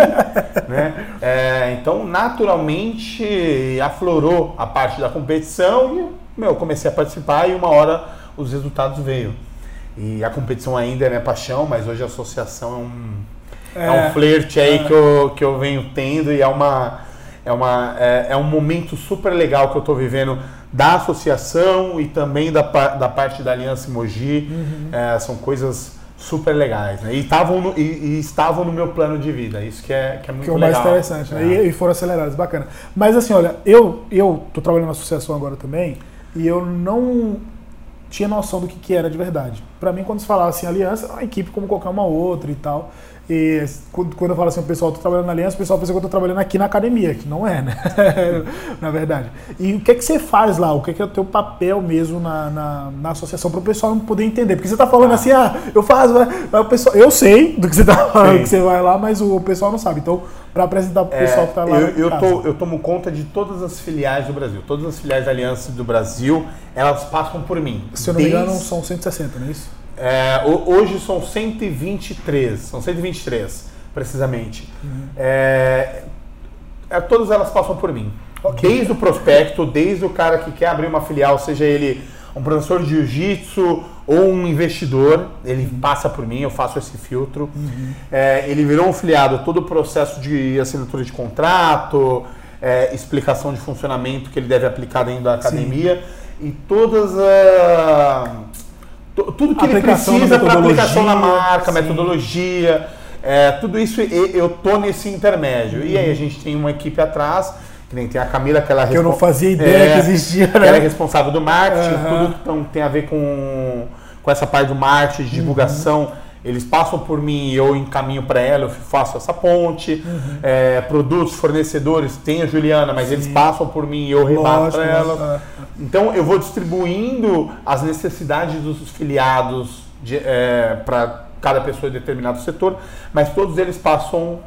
né? 0.68 0.94
É, 1.22 1.78
então, 1.80 2.06
naturalmente, 2.06 3.80
aflorou 3.82 4.56
a 4.58 4.68
parte 4.68 5.00
da 5.00 5.08
competição 5.08 5.98
e 5.98 6.26
meu, 6.38 6.50
eu 6.50 6.56
comecei 6.56 6.92
a 6.92 6.94
participar 6.94 7.50
e 7.50 7.56
uma 7.56 7.70
hora 7.70 8.04
os 8.36 8.52
resultados 8.52 9.00
veio. 9.04 9.34
E 9.98 10.22
a 10.22 10.30
competição 10.30 10.76
ainda 10.76 11.06
é 11.06 11.10
minha 11.10 11.22
paixão, 11.22 11.66
mas 11.66 11.88
hoje 11.88 12.04
a 12.04 12.08
associação 12.08 12.74
é 12.74 12.76
um, 12.76 13.12
é, 13.76 13.86
é 13.86 13.92
um 13.92 14.12
flerte 14.12 14.60
aí 14.60 14.76
é. 14.76 14.84
que, 14.84 14.92
eu, 14.92 15.34
que 15.36 15.44
eu 15.44 15.60
venho 15.60 15.90
tendo 15.94 16.32
e 16.32 16.42
é 16.42 16.48
uma 16.48 17.06
é, 17.46 17.52
uma, 17.52 17.96
é, 18.00 18.28
é 18.30 18.38
um 18.38 18.44
momento 18.44 18.98
super 18.98 19.32
legal 19.32 19.70
que 19.70 19.76
eu 19.76 19.80
estou 19.80 19.96
vivendo 19.96 20.40
da 20.74 20.96
associação 20.96 22.02
e 22.02 22.08
também 22.08 22.52
da, 22.52 22.62
da 22.62 23.08
parte 23.08 23.44
da 23.44 23.52
Aliança 23.52 23.90
Mogi. 23.90 24.50
Uhum. 24.52 24.90
É, 24.92 25.20
são 25.20 25.36
coisas 25.36 25.94
super 26.18 26.54
legais, 26.54 27.02
né? 27.02 27.14
E, 27.14 27.20
estavam 27.20 27.62
no, 27.62 27.78
e, 27.78 27.82
e, 27.82 28.20
estavam 28.20 28.66
no 28.66 28.74
meu 28.74 28.90
plano 28.90 29.20
de 29.20 29.32
vida. 29.32 29.64
Isso 29.64 29.84
que 29.84 29.94
é, 29.94 30.20
que 30.24 30.32
é 30.32 30.34
muito 30.34 30.46
que 30.46 30.50
é 30.50 30.54
o 30.54 30.58
legal. 30.58 30.84
mais 30.84 30.86
interessante, 30.86 31.34
né? 31.34 31.44
É. 31.44 31.66
E, 31.66 31.70
e, 31.70 31.72
foram 31.72 31.92
acelerados, 31.92 32.36
bacana. 32.36 32.68
Mas 32.96 33.16
assim, 33.16 33.34
olha, 33.34 33.58
eu 33.66 34.04
eu 34.12 34.44
tô 34.52 34.60
trabalhando 34.60 34.88
na 34.88 34.94
associação 34.94 35.36
agora 35.36 35.56
também 35.56 35.98
e 36.36 36.48
eu 36.48 36.66
não 36.66 37.38
tinha 38.10 38.28
noção 38.28 38.60
do 38.60 38.68
que, 38.68 38.80
que 38.80 38.94
era 38.94 39.10
de 39.10 39.18
verdade. 39.18 39.64
Para 39.80 39.92
mim, 39.92 40.04
quando 40.04 40.20
se 40.20 40.26
falava 40.26 40.50
assim, 40.50 40.66
aliança, 40.66 41.06
é 41.06 41.12
uma 41.12 41.24
equipe 41.24 41.52
como 41.52 41.68
qualquer 41.68 41.90
uma 41.90 42.06
outra 42.06 42.50
e 42.50 42.56
tal. 42.56 42.92
E 43.28 43.66
quando 43.92 44.30
eu 44.30 44.36
falo 44.36 44.50
assim, 44.50 44.60
o 44.60 44.64
pessoal, 44.64 44.92
tô 44.92 45.00
trabalhando 45.00 45.26
na 45.26 45.32
Aliança, 45.32 45.56
o 45.56 45.60
pessoal 45.60 45.80
pensa 45.80 45.92
que 45.92 45.98
eu 45.98 46.02
tô 46.02 46.08
trabalhando 46.08 46.38
aqui 46.38 46.60
na 46.60 46.66
academia, 46.66 47.16
que 47.16 47.28
não 47.28 47.48
é, 47.48 47.60
né? 47.60 47.76
na 48.80 48.92
verdade. 48.92 49.32
E 49.60 49.74
o 49.74 49.80
que 49.80 49.92
é 49.92 49.96
que 49.96 50.06
você 50.06 50.20
faz 50.20 50.60
lá? 50.60 50.72
O 50.74 50.82
que 50.82 50.92
é, 50.92 50.94
que 50.94 51.02
é 51.02 51.06
o 51.06 51.08
teu 51.08 51.26
papel 51.26 51.82
mesmo 51.82 52.20
na, 52.20 52.50
na, 52.52 52.92
na 53.02 53.10
associação 53.12 53.50
para 53.50 53.60
o 53.60 53.64
pessoal 53.64 53.96
não 53.96 54.02
poder 54.02 54.26
entender? 54.26 54.56
Porque 54.56 54.68
você 54.68 54.78
tá 54.78 54.86
falando 54.86 55.14
assim, 55.14 55.32
ah, 55.32 55.56
eu 55.74 55.82
faço, 55.82 56.14
mas 56.52 56.62
o 56.62 56.66
pessoal, 56.66 56.96
eu 56.96 57.10
sei 57.10 57.58
do 57.58 57.68
que 57.68 57.76
você 57.76 57.84
tá 57.84 57.96
falando, 58.10 58.38
Sim. 58.38 58.44
que 58.44 58.50
você 58.50 58.62
vai 58.62 58.80
lá, 58.80 58.96
mas 58.98 59.20
o 59.22 59.40
pessoal 59.40 59.72
não 59.72 59.80
sabe. 59.80 60.02
Então, 60.02 60.22
para 60.54 60.64
apresentar 60.64 61.04
para 61.04 61.18
o 61.18 61.22
é, 61.22 61.26
pessoal 61.26 61.48
que 61.48 61.54
tá 61.54 61.66
lá. 61.66 61.82
Eu, 61.82 61.88
eu, 61.98 62.20
tô, 62.20 62.42
eu 62.42 62.54
tomo 62.54 62.78
conta 62.80 63.12
de 63.12 63.24
todas 63.24 63.64
as 63.64 63.80
filiais 63.80 64.28
do 64.28 64.34
Brasil. 64.34 64.62
Todas 64.68 64.86
as 64.86 65.00
filiais 65.00 65.26
da 65.26 65.32
Aliança 65.32 65.72
do 65.72 65.84
Brasil, 65.84 66.46
elas 66.76 67.04
passam 67.06 67.42
por 67.42 67.60
mim. 67.60 67.84
Se 67.96 68.10
eu 68.10 68.14
não 68.14 68.22
Desde... 68.22 68.38
me 68.38 68.44
engano, 68.44 68.60
são 68.60 68.84
160, 68.84 69.40
não 69.40 69.48
é 69.48 69.52
isso? 69.52 69.68
É, 69.98 70.42
hoje 70.46 71.00
são 71.00 71.22
123, 71.22 72.60
são 72.60 72.82
123 72.82 73.70
precisamente. 73.94 74.70
Uhum. 74.84 75.08
É, 75.16 76.04
é, 76.90 77.00
todas 77.00 77.32
elas 77.32 77.50
passam 77.50 77.78
por 77.78 77.94
mim. 77.94 78.12
Okay. 78.44 78.70
Desde 78.70 78.92
o 78.92 78.96
prospecto, 78.96 79.66
desde 79.66 80.06
o 80.06 80.10
cara 80.10 80.40
que 80.40 80.52
quer 80.52 80.68
abrir 80.68 80.88
uma 80.88 81.02
filial, 81.02 81.40
seja 81.40 81.64
ele 81.64 82.04
um 82.36 82.44
professor 82.44 82.84
de 82.84 82.90
jiu-jitsu 82.90 83.84
ou 84.06 84.30
um 84.30 84.46
investidor, 84.46 85.28
ele 85.46 85.64
uhum. 85.64 85.80
passa 85.80 86.10
por 86.10 86.28
mim, 86.28 86.42
eu 86.42 86.50
faço 86.50 86.78
esse 86.78 86.98
filtro. 86.98 87.50
Uhum. 87.56 87.94
É, 88.12 88.44
ele 88.50 88.66
virou 88.66 88.88
um 88.88 88.94
filiado, 88.94 89.44
todo 89.46 89.62
o 89.62 89.64
processo 89.64 90.20
de 90.20 90.60
assinatura 90.60 91.04
de 91.04 91.14
contrato, 91.14 92.26
é, 92.62 92.94
explicação 92.94 93.54
de 93.54 93.60
funcionamento 93.60 94.30
que 94.30 94.38
ele 94.38 94.48
deve 94.48 94.66
aplicar 94.66 95.04
dentro 95.04 95.24
da 95.24 95.36
academia 95.36 96.04
Sim. 96.40 96.48
e 96.48 96.52
todas 96.68 97.18
as. 97.18 98.65
Tudo 99.16 99.56
que 99.56 99.66
ele 99.66 99.82
precisa 99.82 100.38
para 100.38 100.54
aplicação 100.54 101.04
na 101.04 101.16
marca, 101.16 101.72
sim. 101.72 101.80
metodologia, 101.80 102.88
é, 103.24 103.52
tudo 103.54 103.80
isso 103.80 104.02
eu 104.02 104.50
tô 104.50 104.78
nesse 104.78 105.10
intermédio. 105.10 105.80
Uhum. 105.80 105.88
E 105.88 105.98
aí 105.98 106.12
a 106.12 106.16
gente 106.16 106.40
tem 106.42 106.56
uma 106.56 106.72
equipe 106.72 107.00
atrás, 107.00 107.54
que 107.90 107.96
nem 107.96 108.08
tem 108.08 108.20
a 108.20 108.26
Camila, 108.26 108.62
que 108.62 108.72
ela 108.72 108.86
que 108.86 108.96
eu 108.96 109.04
não 109.04 109.14
fazia 109.14 109.50
ideia 109.50 109.90
é, 109.90 109.94
que 109.94 110.00
existia, 110.00 110.48
né? 110.48 110.68
Ela 110.68 110.78
é 110.78 110.80
responsável 110.80 111.32
do 111.32 111.40
marketing, 111.40 111.94
uhum. 111.94 112.34
tudo 112.44 112.64
que 112.66 112.70
tem 112.72 112.82
a 112.82 112.90
ver 112.90 113.08
com, 113.08 113.88
com 114.22 114.32
essa 114.32 114.46
parte 114.46 114.68
do 114.68 114.76
marketing, 114.76 115.24
de 115.24 115.36
divulgação. 115.36 116.02
Uhum 116.02 116.25
eles 116.46 116.64
passam 116.64 117.00
por 117.00 117.20
mim 117.20 117.50
e 117.50 117.56
eu 117.56 117.76
encaminho 117.76 118.22
para 118.22 118.40
ela, 118.40 118.66
eu 118.66 118.70
faço 118.70 119.18
essa 119.18 119.34
ponte. 119.34 120.04
Uhum. 120.06 120.38
É, 120.44 120.80
produtos, 120.82 121.34
fornecedores, 121.34 122.18
tem 122.18 122.44
a 122.44 122.46
Juliana, 122.46 122.94
mas 122.94 123.08
Sim. 123.08 123.16
eles 123.16 123.28
passam 123.28 123.68
por 123.68 123.88
mim 123.88 124.06
e 124.06 124.12
eu 124.12 124.24
rebato 124.24 124.74
para 124.74 124.86
ela. 124.86 125.42
É. 125.42 125.66
Então 125.80 126.14
eu 126.14 126.24
vou 126.24 126.38
distribuindo 126.38 127.52
as 127.66 127.82
necessidades 127.82 128.62
dos 128.62 128.78
filiados 128.92 129.86
é, 130.08 130.78
para 130.86 131.26
cada 131.42 131.62
pessoa 131.62 131.90
em 131.90 131.94
determinado 131.94 132.40
setor, 132.42 132.78
mas 133.12 133.34
todos 133.34 133.58
eles 133.58 133.78
passam 133.78 134.40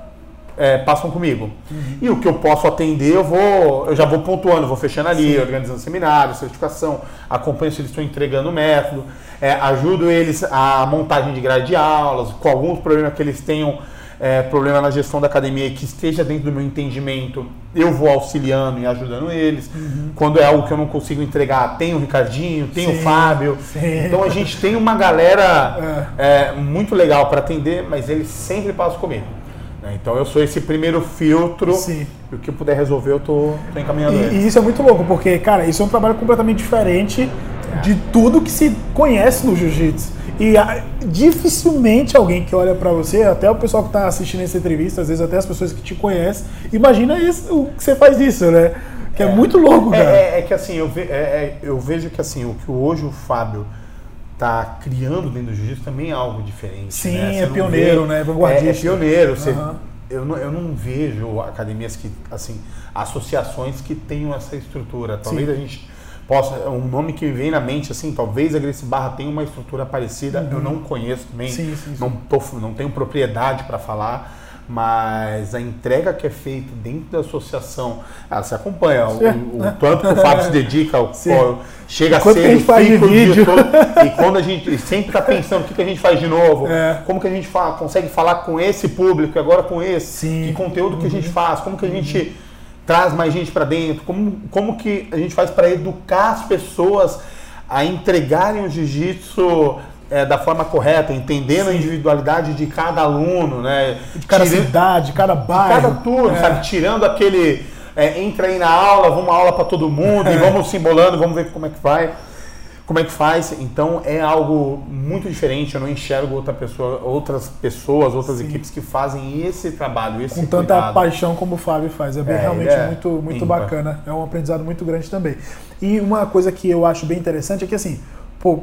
é, 0.59 0.79
passam 0.79 1.11
comigo. 1.11 1.51
Uhum. 1.71 1.99
E 2.03 2.11
o 2.11 2.19
que 2.19 2.27
eu 2.27 2.35
posso 2.35 2.67
atender, 2.67 3.15
eu 3.15 3.25
vou, 3.25 3.87
eu 3.87 3.97
já 3.97 4.05
vou 4.05 4.19
pontuando, 4.21 4.67
vou 4.67 4.77
fechando 4.77 5.09
ali, 5.09 5.35
Sim. 5.35 5.41
organizando 5.41 5.79
seminários, 5.79 6.39
certificação, 6.39 7.01
acompanho 7.31 7.71
se 7.71 7.81
eles 7.81 7.91
estão 7.91 8.03
entregando 8.03 8.49
o 8.49 8.53
método, 8.53 9.05
é, 9.41 9.53
ajudo 9.53 10.11
eles 10.11 10.43
a 10.45 10.85
montagem 10.87 11.33
de 11.33 11.41
grade 11.41 11.69
de 11.69 11.77
aulas, 11.77 12.31
com 12.33 12.49
alguns 12.49 12.81
problemas 12.81 13.15
que 13.15 13.23
eles 13.23 13.41
tenham 13.41 13.79
é, 14.21 14.43
problema 14.43 14.81
na 14.81 14.91
gestão 14.91 15.21
da 15.21 15.29
academia 15.29 15.71
que 15.71 15.85
esteja 15.85 16.25
dentro 16.25 16.45
do 16.45 16.53
meu 16.53 16.63
entendimento, 16.63 17.47
eu 17.75 17.93
vou 17.93 18.09
auxiliando 18.09 18.81
e 18.81 18.87
ajudando 18.87 19.31
eles. 19.31 19.71
Uhum. 19.73 20.11
Quando 20.15 20.41
é 20.41 20.45
algo 20.45 20.67
que 20.67 20.73
eu 20.73 20.77
não 20.77 20.87
consigo 20.87 21.23
entregar, 21.23 21.79
tem 21.79 21.95
o 21.95 21.99
Ricardinho, 21.99 22.67
tem 22.69 22.87
sim, 22.87 22.99
o 22.99 23.03
Fábio. 23.03 23.57
Sim. 23.61 24.07
Então 24.07 24.25
a 24.25 24.29
gente 24.29 24.61
tem 24.61 24.75
uma 24.75 24.97
galera 24.97 26.09
é. 26.19 26.49
é 26.49 26.53
muito 26.53 26.95
legal 26.95 27.27
para 27.27 27.39
atender, 27.39 27.87
mas 27.89 28.09
eles 28.09 28.29
sempre 28.29 28.73
passam 28.73 28.99
comigo. 28.99 29.38
Né? 29.89 29.99
Então 30.01 30.17
eu 30.17 30.25
sou 30.25 30.43
esse 30.43 30.61
primeiro 30.61 31.01
filtro 31.01 31.73
Sim. 31.75 32.07
e 32.31 32.35
o 32.35 32.39
que 32.39 32.51
eu 32.51 32.55
puder 32.55 32.77
resolver 32.77 33.13
eu 33.13 33.21
tô, 33.21 33.55
tô 33.73 33.81
encaminhando 33.81 34.17
e, 34.17 34.37
e, 34.37 34.47
isso 34.47 34.59
é 34.59 34.61
muito 34.61 34.83
louco, 34.83 35.05
porque, 35.05 35.39
cara, 35.39 35.65
isso 35.67 35.83
é 35.83 35.87
um 35.87 35.89
trabalho 35.89 36.15
completamente 36.15 36.59
diferente 36.59 37.23
é. 37.23 37.81
de 37.81 37.95
tudo 38.13 38.41
que 38.41 38.51
se 38.51 38.77
conhece 38.93 39.47
no 39.47 39.57
jiu-jitsu. 39.57 40.19
E 40.39 40.57
a, 40.57 40.85
dificilmente 41.05 42.17
alguém 42.17 42.45
que 42.45 42.55
olha 42.55 42.75
para 42.75 42.91
você, 42.91 43.23
até 43.25 43.51
o 43.51 43.57
pessoal 43.57 43.83
que 43.83 43.89
está 43.89 44.07
assistindo 44.07 44.43
essa 44.43 44.59
entrevista, 44.59 45.01
às 45.01 45.09
vezes 45.09 45.23
até 45.23 45.37
as 45.37 45.47
pessoas 45.47 45.73
que 45.73 45.83
te 45.83 45.95
conhecem, 45.95 46.47
imagina 46.73 47.19
isso, 47.19 47.53
o 47.53 47.67
que 47.77 47.83
você 47.83 47.97
faz 47.97 48.21
isso, 48.21 48.49
né? 48.51 48.73
Que 49.17 49.25
é, 49.25 49.27
é 49.27 49.35
muito 49.35 49.59
louco, 49.59 49.93
é, 49.93 49.99
cara. 49.99 50.17
É, 50.17 50.39
é 50.39 50.43
que 50.43 50.55
assim, 50.55 50.77
eu, 50.77 50.89
ve, 50.89 51.01
é, 51.01 51.05
é, 51.05 51.59
eu 51.61 51.81
vejo 51.81 52.09
que 52.09 52.21
assim, 52.21 52.45
o 52.45 52.55
que 52.55 52.71
hoje 52.71 53.05
o 53.05 53.11
Fábio 53.11 53.67
tá 54.39 54.79
criando 54.81 55.29
dentro 55.29 55.51
do 55.51 55.55
jiu-jitsu 55.55 55.83
também 55.83 56.11
é 56.11 56.15
algo 56.15 56.43
diferente. 56.43 56.95
Sim, 56.95 57.13
né? 57.13 57.41
é 57.41 57.47
pioneiro, 57.47 58.03
vê, 58.03 58.09
né? 58.09 58.25
Vanguardista. 58.25 58.67
É, 58.67 58.71
é 58.71 58.75
pioneiro. 58.75 59.37
Você, 59.37 59.51
uhum. 59.51 59.75
eu, 60.09 60.25
não, 60.25 60.37
eu 60.37 60.53
não 60.53 60.75
vejo 60.75 61.41
academias 61.41 61.97
que, 61.97 62.11
assim, 62.31 62.61
associações 62.95 63.81
que 63.81 63.95
tenham 63.95 64.35
essa 64.35 64.55
estrutura. 64.55 65.19
Talvez 65.19 65.47
Sim. 65.47 65.53
a 65.53 65.57
gente 65.57 65.91
possa, 66.29 66.69
um 66.69 66.87
nome 66.87 67.15
que 67.15 67.27
vem 67.33 67.51
na 67.51 67.59
mente, 67.59 67.91
assim, 67.91 68.13
talvez 68.13 68.55
a 68.55 68.59
Grace 68.59 68.85
Barra 68.85 69.11
tenha 69.11 69.31
uma 69.31 69.43
estrutura 69.43 69.85
parecida, 69.85 70.43
uhum. 70.43 70.53
eu 70.53 70.61
não 70.61 70.79
conheço 70.81 71.27
também, 71.31 71.51
sim, 71.51 71.75
sim, 71.75 71.97
sim. 71.97 71.97
Não, 71.99 72.11
tô, 72.11 72.39
não 72.59 72.75
tenho 72.75 72.91
propriedade 72.91 73.65
para 73.65 73.79
falar, 73.79 74.48
mas 74.69 75.55
a 75.55 75.61
entrega 75.61 76.13
que 76.13 76.27
é 76.27 76.31
feita 76.31 76.69
dentro 76.83 77.07
da 77.11 77.21
associação, 77.21 78.01
ela 78.31 78.43
se 78.43 78.55
acompanha. 78.55 79.09
O, 79.09 79.17
o, 79.17 79.73
tanto 79.81 80.07
que 80.07 80.13
o 80.13 80.17
Fábio 80.17 80.45
se 80.45 80.51
dedica, 80.51 81.01
o, 81.01 81.11
chega 81.89 82.19
Enquanto 82.19 82.37
cedo, 82.37 82.61
fica 82.61 83.05
o 83.07 83.09
dia 83.09 83.45
todo, 83.47 84.07
e 84.07 84.11
quando 84.11 84.37
a 84.37 84.43
gente 84.43 84.77
sempre 84.77 85.07
está 85.07 85.23
pensando 85.23 85.63
o 85.63 85.65
que, 85.65 85.73
que, 85.73 85.81
a 85.81 85.87
gente 85.87 85.99
faz 85.99 86.21
de 86.21 86.27
novo, 86.27 86.67
é. 86.67 87.01
como 87.07 87.19
que 87.19 87.27
a 87.27 87.31
gente 87.31 87.47
fala, 87.47 87.77
consegue 87.77 88.09
falar 88.09 88.37
com 88.37 88.61
esse 88.61 88.89
público, 88.89 89.39
agora 89.39 89.63
com 89.63 89.83
esse, 89.83 90.29
Sim. 90.29 90.45
que 90.49 90.53
conteúdo 90.53 90.97
uhum. 90.97 91.01
que 91.01 91.07
a 91.07 91.11
gente 91.11 91.29
uhum. 91.29 91.33
faz, 91.33 91.61
como 91.61 91.79
que 91.79 91.87
a 91.87 91.91
gente 91.91 92.19
uhum. 92.19 92.33
traz 92.87 93.15
mais 93.15 93.33
gente 93.33 93.51
para 93.51 93.65
dentro, 93.65 94.03
como, 94.05 94.43
como 94.51 94.77
que 94.77 95.09
a 95.11 95.17
gente 95.17 95.35
faz 95.35 95.49
para 95.49 95.71
educar 95.71 96.33
as 96.33 96.43
pessoas 96.43 97.21
a 97.69 97.85
entregarem 97.85 98.65
o 98.65 98.71
jiu-jitsu 98.71 99.79
é, 100.11 100.25
da 100.25 100.39
forma 100.39 100.65
correta, 100.65 101.13
entendendo 101.13 101.67
Sim. 101.67 101.73
a 101.73 101.75
individualidade 101.75 102.55
de 102.55 102.67
cada 102.67 103.03
aluno, 103.03 103.61
né? 103.63 103.99
De 104.15 104.27
cada 104.27 104.45
Tirando, 104.45 104.65
cidade, 104.65 105.07
de 105.07 105.13
cada 105.13 105.35
bairro. 105.35 105.83
Cada 105.83 105.95
turno, 105.97 106.37
é. 106.37 106.41
sabe? 106.41 106.63
Tirando 106.63 107.05
aquele. 107.05 107.67
É, 107.95 108.23
entra 108.23 108.47
aí 108.47 108.59
na 108.59 108.71
aula, 108.71 109.11
vamos 109.11 109.29
aula 109.29 109.53
para 109.53 109.65
todo 109.65 109.89
mundo 109.89 110.31
e 110.31 110.35
é. 110.35 110.39
vamos 110.39 110.71
simbolando, 110.71 111.19
vamos 111.19 111.35
ver 111.35 111.51
como 111.51 111.67
é 111.67 111.69
que 111.69 111.81
vai. 111.83 112.13
Como 112.87 112.99
é 112.99 113.05
que 113.05 113.11
faz? 113.11 113.53
Então 113.61 114.01
é 114.03 114.19
algo 114.19 114.83
muito 114.89 115.29
diferente. 115.29 115.75
Eu 115.75 115.81
não 115.83 115.89
enxergo 115.89 116.35
outra 116.35 116.55
pessoa, 116.55 117.03
outras 117.05 117.47
pessoas, 117.61 118.15
outras 118.15 118.39
Sim. 118.39 118.47
equipes 118.47 118.71
que 118.71 118.81
fazem 118.81 119.47
esse 119.47 119.73
trabalho, 119.73 120.23
esse 120.23 120.37
com 120.37 120.47
tanta 120.47 120.73
cuidado. 120.73 120.95
paixão 120.95 121.35
como 121.35 121.57
o 121.57 121.59
Fábio 121.59 121.91
faz. 121.91 122.17
É, 122.17 122.23
bem, 122.23 122.37
é, 122.37 122.39
realmente 122.39 122.71
é 122.71 122.87
muito, 122.87 123.11
muito 123.11 123.45
bacana. 123.45 124.01
É 124.07 124.13
um 124.13 124.25
aprendizado 124.25 124.65
muito 124.65 124.87
grande 124.87 125.11
também. 125.11 125.37
E 125.83 126.01
uma 126.01 126.25
coisa 126.25 126.51
que 126.51 126.71
eu 126.71 126.87
acho 126.87 127.05
bem 127.05 127.19
interessante 127.19 127.63
é 127.63 127.67
que 127.67 127.75
assim, 127.75 128.01
pô, 128.41 128.61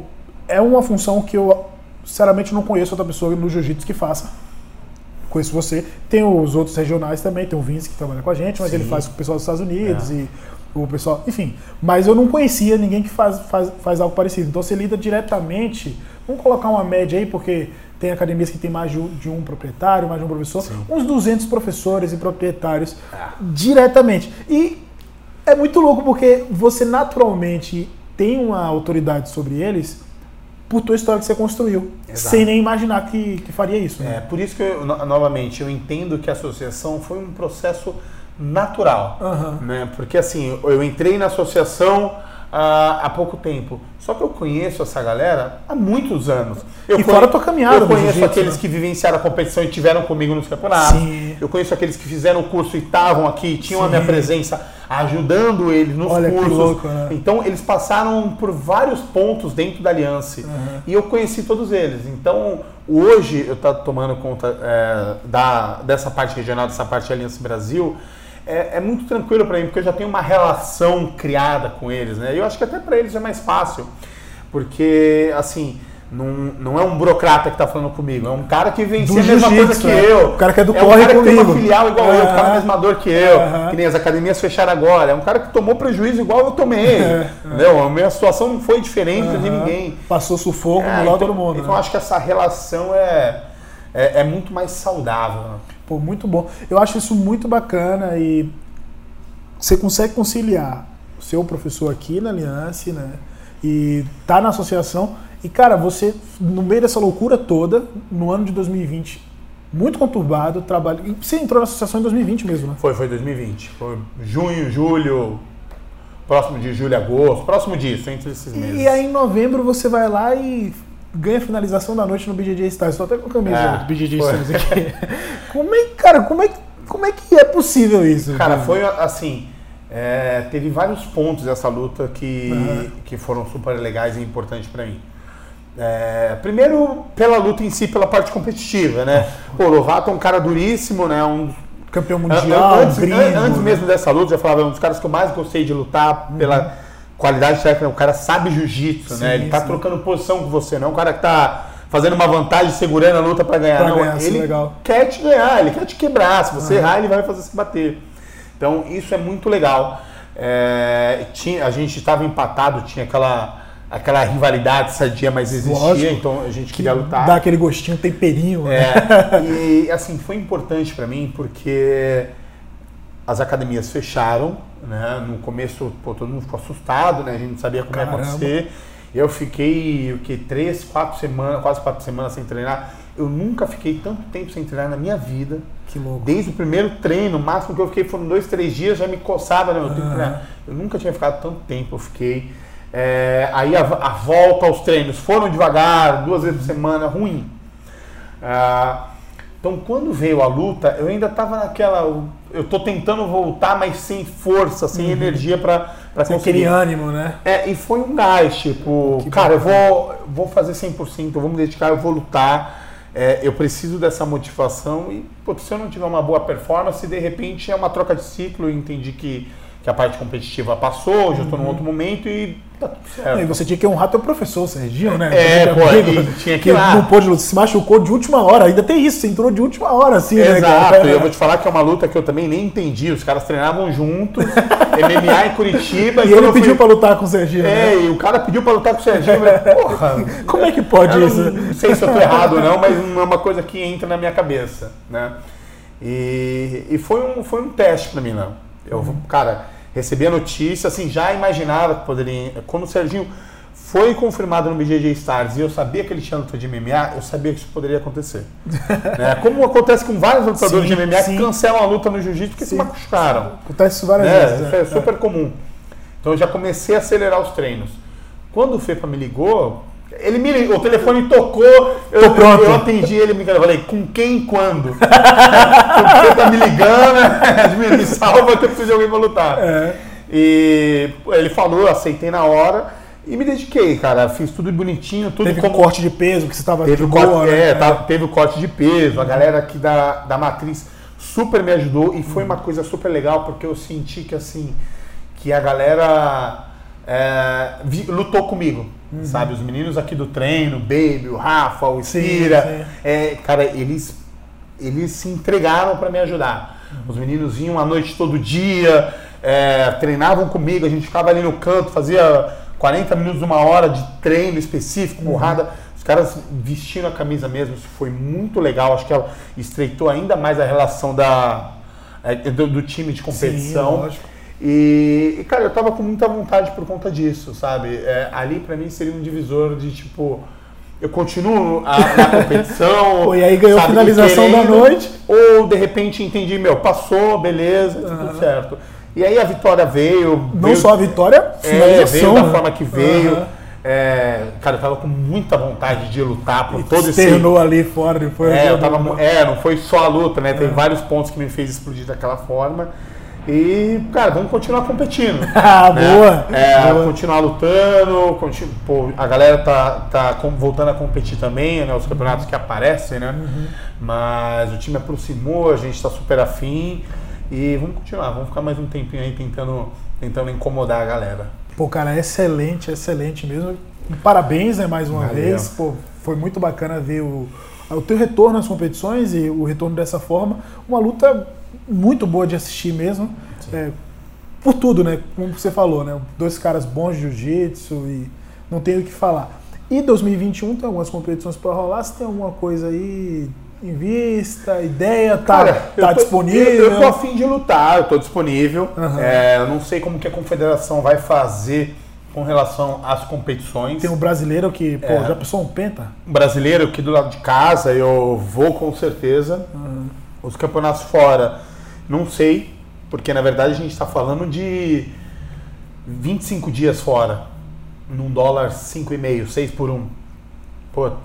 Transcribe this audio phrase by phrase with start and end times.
[0.48, 1.66] é uma função que eu
[2.06, 4.30] sinceramente, não conheço outra pessoa no jiu-jitsu que faça.
[5.30, 5.84] Conheço você.
[6.08, 8.78] Tem os outros regionais também, tem o Vince que trabalha com a gente, mas Sim.
[8.78, 10.14] ele faz com o pessoal dos Estados Unidos É.
[10.14, 10.30] e
[10.76, 11.24] o pessoal.
[11.28, 11.56] Enfim.
[11.82, 14.50] Mas eu não conhecia ninguém que faz, faz, faz algo parecido.
[14.50, 15.98] Então você lida diretamente.
[16.28, 20.20] Vamos colocar uma média aí, porque tem academias que tem mais de um, proprietário, mais
[20.22, 20.64] de um professor.
[20.90, 23.34] Uns 200 professores e proprietários Ah.
[23.42, 24.32] diretamente.
[24.48, 24.78] E
[25.46, 30.05] é muito louco porque você naturalmente tem uma autoridade sobre eles
[30.68, 32.30] por tua história que você construiu, Exato.
[32.36, 34.02] sem nem imaginar que, que faria isso.
[34.02, 34.22] É, Né?
[34.22, 37.94] por isso que, eu, no- novamente, eu entendo que a associação foi um processo
[38.40, 39.18] natural.
[39.22, 39.60] Aham.
[39.62, 39.90] Né?
[39.96, 42.16] Porque assim, eu entrei na associação
[42.52, 43.80] ah, há pouco tempo.
[44.00, 46.60] Só que eu conheço essa galera há muitos anos.
[46.88, 48.60] Eu E conhe- fora a tua caminhada Eu conheço aqueles né?
[48.62, 51.00] que vivenciaram a competição e tiveram comigo nos campeonatos.
[51.02, 51.36] Sim.
[51.42, 53.90] Eu conheço aqueles que fizeram o curso e estavam aqui, tinham a Sim.
[53.92, 56.58] minha presença ajudando eles nos Olha cursos.
[56.58, 57.08] louco, né?
[57.12, 60.82] Então eles passaram por vários pontos dentro da aliança Uhum.
[60.86, 62.06] e eu conheci todos eles.
[62.06, 67.42] Então hoje eu estou tomando conta é, da, dessa parte regional, dessa parte da Aliança
[67.42, 67.96] Brasil.
[68.48, 72.18] É, é muito tranquilo para mim porque eu já tenho uma relação criada com eles,
[72.18, 72.34] né?
[72.36, 73.88] E eu acho que até para eles é mais fácil,
[74.52, 75.80] porque assim
[76.12, 79.20] não, não é um burocrata que está falando comigo, é um cara que vencia Do
[79.22, 80.12] a mesma coisa que é.
[80.12, 80.30] eu.
[80.30, 81.60] O cara que é do é corre um cara que tem uma comigo.
[81.60, 82.54] filial igual eu, que tá na Aham.
[82.54, 83.40] mesma dor que eu,
[83.72, 85.12] que nem as academias fecharam agora.
[85.12, 87.00] É um cara que tomou prejuízo igual eu tomei.
[87.44, 87.84] Entendeu?
[87.84, 89.98] A minha situação não foi diferente de ninguém.
[90.08, 91.60] Passou sufoco É, lado então, todo mundo.
[91.60, 91.80] então né?
[91.80, 93.42] acho que essa relação é,
[93.94, 95.60] é, é muito mais saudável.
[95.88, 96.50] Pô, muito bom.
[96.70, 98.50] Eu acho isso muito bacana e
[99.60, 100.88] você consegue conciliar
[101.20, 103.14] o seu professor aqui na Aliança, né?
[103.64, 105.16] E tá na associação.
[105.44, 109.22] E, cara, você, no meio dessa loucura toda, no ano de 2020,
[109.72, 111.02] muito conturbado, trabalho.
[111.06, 112.76] E você entrou na associação em 2020 mesmo, né?
[112.78, 113.70] Foi, foi 2020.
[113.72, 115.40] Foi junho, julho,
[116.28, 118.82] próximo de julho, agosto, próximo disso, entre esses meses.
[118.82, 120.74] E aí em novembro você vai lá e
[121.16, 122.94] ganha finalização da noite no BJJ Stars.
[122.94, 124.20] Estou até com a camisa É, do BJJ.
[124.20, 124.94] Stars aqui.
[125.52, 126.50] como é, cara, como é,
[126.88, 128.34] como é que é possível isso?
[128.36, 129.48] Cara, foi assim.
[129.90, 132.86] é, teve vários pontos dessa luta que, Aham.
[133.06, 135.00] que foram super legais e importantes pra mim.
[135.78, 139.28] É, primeiro, pela luta em si, pela parte competitiva, né?
[139.58, 141.24] Pô, Lovato é um cara duríssimo, né?
[141.24, 141.50] Um,
[141.92, 143.16] campeão mundial, antes, gringo.
[143.16, 143.64] an- antes né?
[143.64, 146.30] mesmo dessa luta, já falava, é um dos caras que eu mais gostei de lutar
[146.38, 146.74] pela
[147.18, 147.88] qualidade técnica.
[147.88, 149.36] O cara sabe jiu-jitsu, né?
[149.36, 149.68] Ele tá sim.
[149.68, 153.20] trocando posição com você, não é um cara que tá fazendo uma vantagem, segurando a
[153.22, 153.78] luta pra ganhar.
[153.78, 154.74] Pra não, ganhar, ele legal.
[154.84, 156.44] quer te ganhar, ele quer te quebrar.
[156.46, 156.82] Se você Aham.
[156.82, 157.98] errar, ele vai fazer se bater.
[158.58, 160.02] Então, isso é muito legal.
[160.36, 166.14] É, tinha, a gente estava empatado, tinha aquela, aquela rivalidade sadia, mas existia, Lógico.
[166.14, 167.26] então a gente Que queria lutar.
[167.26, 168.64] dá aquele gostinho, temperinho.
[168.64, 168.80] né?
[169.32, 172.26] É, e assim, foi importante pra mim porque
[173.28, 175.26] as academias fecharam, né?
[175.28, 177.34] No começo, pô, todo mundo ficou assustado, né?
[177.34, 178.24] A gente não sabia como ia Caramba.
[178.24, 178.72] acontecer.
[179.14, 182.94] Eu fiquei, o que, três, quatro semanas, quase quatro semanas sem treinar.
[183.18, 185.60] Eu nunca fiquei tanto tempo sem treinar na minha vida.
[185.88, 186.26] Que louco.
[186.26, 189.18] Desde o primeiro treino, o máximo que eu fiquei foram dois, três dias, já me
[189.18, 189.80] coçava, né?
[189.80, 190.16] Eu, tenho Aham.
[190.16, 190.42] treinar.
[190.68, 192.52] eu nunca tinha ficado tanto tempo, eu fiquei.
[192.92, 197.50] É, aí a, a volta aos treinos foram devagar, duas vezes por semana, ruim.
[198.42, 199.08] Ah,
[199.66, 202.24] então quando veio a luta, eu ainda tava naquela.
[202.54, 206.60] Eu tô tentando voltar, mas sem força, sem energia pra, pra Tem conseguir.
[206.60, 207.40] aquele ânimo, né?
[207.44, 211.50] É, e foi um gás, tipo, Que cara, eu vou, vou fazer 100%, eu vou
[211.50, 215.90] me dedicar, eu vou lutar, é, eu preciso dessa motivação e, pô, se eu não
[215.90, 219.52] tiver uma boa performance, de repente é uma troca de ciclo, eu entendi que,
[219.86, 223.48] que a parte competitiva passou, já estou num outro momento e tá tudo E certo.
[223.48, 225.30] você tinha que honrar teu professor, Serginho, né?
[225.32, 226.96] É, pô, amigo, e tinha que que lá.
[226.96, 228.66] não pôde se machucou de última hora.
[228.66, 230.58] Ainda tem isso, você entrou de última hora, assim, né?
[230.58, 231.06] Exato, cara?
[231.08, 233.24] e eu vou te falar que é uma luta que eu também nem entendi, os
[233.24, 234.44] caras treinavam juntos,
[234.98, 236.26] MMA em Curitiba.
[236.26, 237.94] E quando ele eu fui- pediu pra lutar com o Serginho, né?
[237.94, 240.26] É, e o cara pediu pra lutar com o Serginho, falei, porra...
[240.48, 241.42] Como é que pode isso?
[241.52, 244.08] Não sei se eu tô errado ou não, mas não é uma coisa que entra
[244.08, 245.34] na minha cabeça, né?
[246.02, 248.54] E, e foi, um, foi um teste pra mim, não.
[248.90, 252.52] Eu, cara, recebi a notícia, assim, já imaginava que poderia...
[252.68, 253.28] Quando o Serginho
[253.74, 257.22] foi confirmado no BJJ Stars e eu sabia que ele tinha luta de MMA, eu
[257.22, 258.44] sabia que isso poderia acontecer.
[259.18, 259.36] né?
[259.42, 261.38] Como acontece com vários lutadores Sim, de MMA sim.
[261.38, 262.78] que cancelam a luta no jiu-jitsu porque se Sim.
[262.78, 263.54] machucaram.
[263.64, 264.40] Acontece isso várias né?
[264.40, 264.68] vezes.
[264.68, 265.52] Isso é super comum.
[266.20, 267.90] Então eu já comecei a acelerar os treinos.
[268.52, 269.86] Quando o Fepa me ligou,
[270.20, 271.64] ele me ligou, o telefone tocou,
[272.12, 272.64] eu, Tô pronto.
[272.64, 274.92] eu atendi ele eu falei, com quem e quando?
[274.96, 279.58] o Fepa me ligando, me, me salva que eu preciso de alguém pra lutar.
[279.60, 279.96] É.
[280.32, 282.88] E ele falou, eu aceitei na hora
[283.28, 284.28] e me dediquei, cara.
[284.30, 287.52] Fiz tudo bonitinho, tudo Teve como corte de peso, que você tava Teve boa, corte,
[287.52, 287.70] né?
[287.70, 291.72] é, tá- teve o corte de peso, a galera aqui da, da matriz super me
[291.72, 294.74] ajudou e foi uma coisa super legal porque eu senti que assim
[295.38, 296.66] que a galera
[297.08, 298.86] é, vi- lutou comigo.
[299.24, 299.54] Sabe?
[299.54, 302.92] Os meninos aqui do treino, o Baby, o Rafa, o Sim, Cira, sim.
[303.04, 304.16] é, cara, eles,
[304.80, 306.82] eles se entregaram para me ajudar.
[307.08, 311.54] Os meninos vinham à noite todo dia, é, treinavam comigo, a gente ficava ali no
[311.54, 315.70] canto, fazia 40 minutos, uma hora de treino específico, porrada.
[315.98, 318.94] Os caras vestindo a camisa mesmo, isso foi muito legal.
[318.94, 321.72] Acho que ela estreitou ainda mais a relação da,
[322.24, 323.98] é, do, do time de competição.
[323.98, 324.35] lógico.
[324.62, 327.96] E, e, cara, eu tava com muita vontade por conta disso, sabe?
[327.96, 330.40] É, ali pra mim seria um divisor de tipo.
[331.02, 333.26] Eu continuo a- na competição.
[333.26, 335.12] Pô, e aí ganhou sabe, finalização da querendo, noite.
[335.28, 338.78] Ou de repente entendi, meu, passou, beleza, tá tudo certo.
[339.14, 340.38] E aí a vitória veio.
[340.54, 342.20] Não veio, só a vitória, é, finalização.
[342.20, 342.52] veio da né?
[342.52, 343.32] forma que veio.
[343.34, 343.48] Aham.
[343.88, 347.22] É, cara, eu tava com muita vontade de lutar por todo esse.
[347.62, 348.52] Ali fora, depois.
[348.52, 350.54] É, eu tava, é, não foi só a luta, né?
[350.54, 352.90] Tem vários pontos que me fez explodir daquela forma.
[353.48, 355.40] E, cara, vamos continuar competindo.
[355.56, 356.02] Ah, né?
[356.16, 356.58] boa.
[356.58, 357.06] É, boa.
[357.06, 361.94] continuar lutando, continu- pô, a galera tá, tá voltando a competir também, né?
[361.96, 363.36] Os campeonatos que aparecem, né?
[363.38, 363.68] Uhum.
[364.02, 367.04] Mas o time aproximou, a gente tá super afim.
[367.52, 371.48] E vamos continuar, vamos ficar mais um tempinho aí tentando, tentando incomodar a galera.
[371.78, 373.78] Pô, cara, excelente, excelente mesmo.
[374.24, 375.36] Parabéns, né, mais uma Valeu.
[375.36, 375.68] vez.
[375.70, 377.48] Pô, foi muito bacana ver o,
[377.90, 380.58] o teu retorno às competições e o retorno dessa forma.
[380.90, 381.48] Uma luta
[381.88, 383.30] muito boa de assistir mesmo.
[383.74, 383.90] É,
[384.62, 385.20] por tudo, né?
[385.36, 386.20] Como você falou, né?
[386.38, 388.30] Dois caras bons de jiu-jitsu e
[388.70, 389.62] não tenho o que falar.
[389.90, 392.04] E 2021 tem algumas competições para rolar.
[392.04, 393.48] Se tem alguma coisa aí
[393.84, 396.86] em vista, ideia, tá, Cara, tá tô- disponível?
[396.86, 398.90] Eu, eu tô afim de lutar, eu tô disponível.
[398.98, 399.20] Aham.
[399.22, 401.96] É, eu não sei como que a confederação vai fazer
[402.34, 404.02] com relação às competições.
[404.02, 405.26] Tem um brasileiro que, pô, É.
[405.28, 406.08] já pensou um penta?
[406.28, 409.68] Um brasileiro aqui do lado de casa, eu vou com certeza.
[410.42, 411.60] Os campeonatos fora,
[412.08, 412.74] não sei,
[413.10, 415.08] porque na verdade a gente está falando de
[416.08, 417.48] 25 dias fora,
[418.10, 420.08] num dólar 5,5, 6 por 1.
[420.94, 421.18] Puta.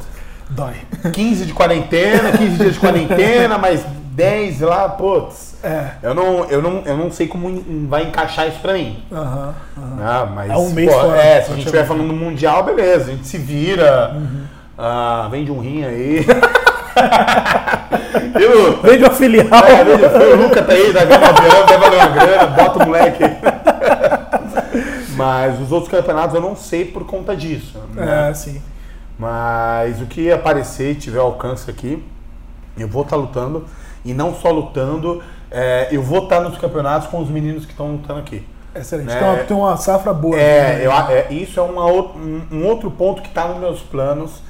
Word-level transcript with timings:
Dói. 0.49 0.75
15 1.13 1.47
de 1.47 1.53
quarentena, 1.53 2.33
15 2.33 2.57
dias 2.57 2.75
de 2.75 2.81
quarentena, 2.81 3.59
mais 3.59 3.85
10 4.13 4.61
lá, 4.61 4.89
putz. 4.89 5.51
É. 5.63 5.93
Eu 6.03 6.15
não, 6.15 6.45
eu 6.45 6.63
não, 6.63 6.83
eu 6.85 6.97
não 6.97 7.11
sei 7.11 7.29
como 7.29 7.63
vai 7.89 8.05
encaixar 8.05 8.49
isso 8.49 8.59
pra 8.61 8.73
mim. 8.73 9.03
Aham, 9.13 9.55
aham. 9.77 9.99
Ah, 10.03 10.27
mas, 10.27 10.51
É 10.51 10.57
um 10.57 10.71
mês 10.71 10.91
pô, 10.91 10.99
fora, 10.99 11.23
É, 11.23 11.43
se 11.43 11.51
a 11.51 11.55
gente 11.55 11.67
estiver 11.67 11.87
falando 11.87 12.09
do 12.09 12.15
Mundial, 12.15 12.65
beleza, 12.65 13.11
a 13.11 13.15
gente 13.15 13.27
se 13.27 13.39
vira. 13.39 14.13
Uhum. 14.15 14.45
Ah, 14.77 15.29
vende 15.31 15.53
um 15.53 15.61
rim 15.61 15.85
aí. 15.85 16.27
Eu, 18.41 18.81
Vende 18.81 19.05
uma 19.05 19.13
filial. 19.13 19.47
é, 19.67 19.85
vende, 19.85 20.05
o 20.05 20.43
Luca 20.43 20.63
tá 20.63 20.73
aí, 20.73 20.93
dá 20.93 21.05
ganha 21.05 21.21
um 21.21 21.25
avião, 21.25 21.67
vai 21.67 21.79
valer 21.79 21.97
uma 21.97 22.09
grana, 22.09 22.47
bota 22.47 22.79
o 22.79 22.87
moleque. 22.87 23.25
Mas 25.17 25.61
os 25.61 25.71
outros 25.71 25.91
campeonatos 25.91 26.35
eu 26.35 26.41
não 26.41 26.57
sei 26.57 26.85
por 26.85 27.05
conta 27.07 27.37
disso. 27.37 27.79
né? 27.93 28.31
É, 28.31 28.35
sim. 28.35 28.63
Mas 29.19 30.01
o 30.01 30.07
que 30.07 30.33
aparecer 30.33 30.93
e 30.93 30.95
tiver 30.95 31.19
alcance 31.19 31.71
aqui, 31.71 32.03
eu 32.79 32.89
vou 32.89 33.03
estar 33.03 33.17
lutando. 33.17 33.67
E 34.03 34.15
não 34.15 34.35
só 34.35 34.51
lutando, 34.51 35.23
é, 35.51 35.89
eu 35.91 36.03
vou 36.03 36.23
estar 36.25 36.41
nos 36.41 36.57
campeonatos 36.57 37.09
com 37.09 37.21
os 37.21 37.29
meninos 37.29 37.67
que 37.67 37.73
estão 37.73 37.93
lutando 37.93 38.19
aqui. 38.21 38.47
Excelente. 38.75 39.13
É. 39.13 39.19
Tem, 39.19 39.29
uma, 39.29 39.37
tem 39.45 39.57
uma 39.57 39.77
safra 39.77 40.15
boa. 40.15 40.39
É, 40.39 40.77
né? 40.77 40.87
eu 40.87 40.93
é, 40.93 41.33
isso 41.33 41.59
é 41.61 41.63
uma 41.63 41.85
um, 41.87 42.43
um 42.51 42.67
outro 42.67 42.91
ponto 42.91 43.21
que 43.21 43.29
está 43.29 43.47
nos 43.49 43.59
meus 43.59 43.81
planos, 43.81 44.43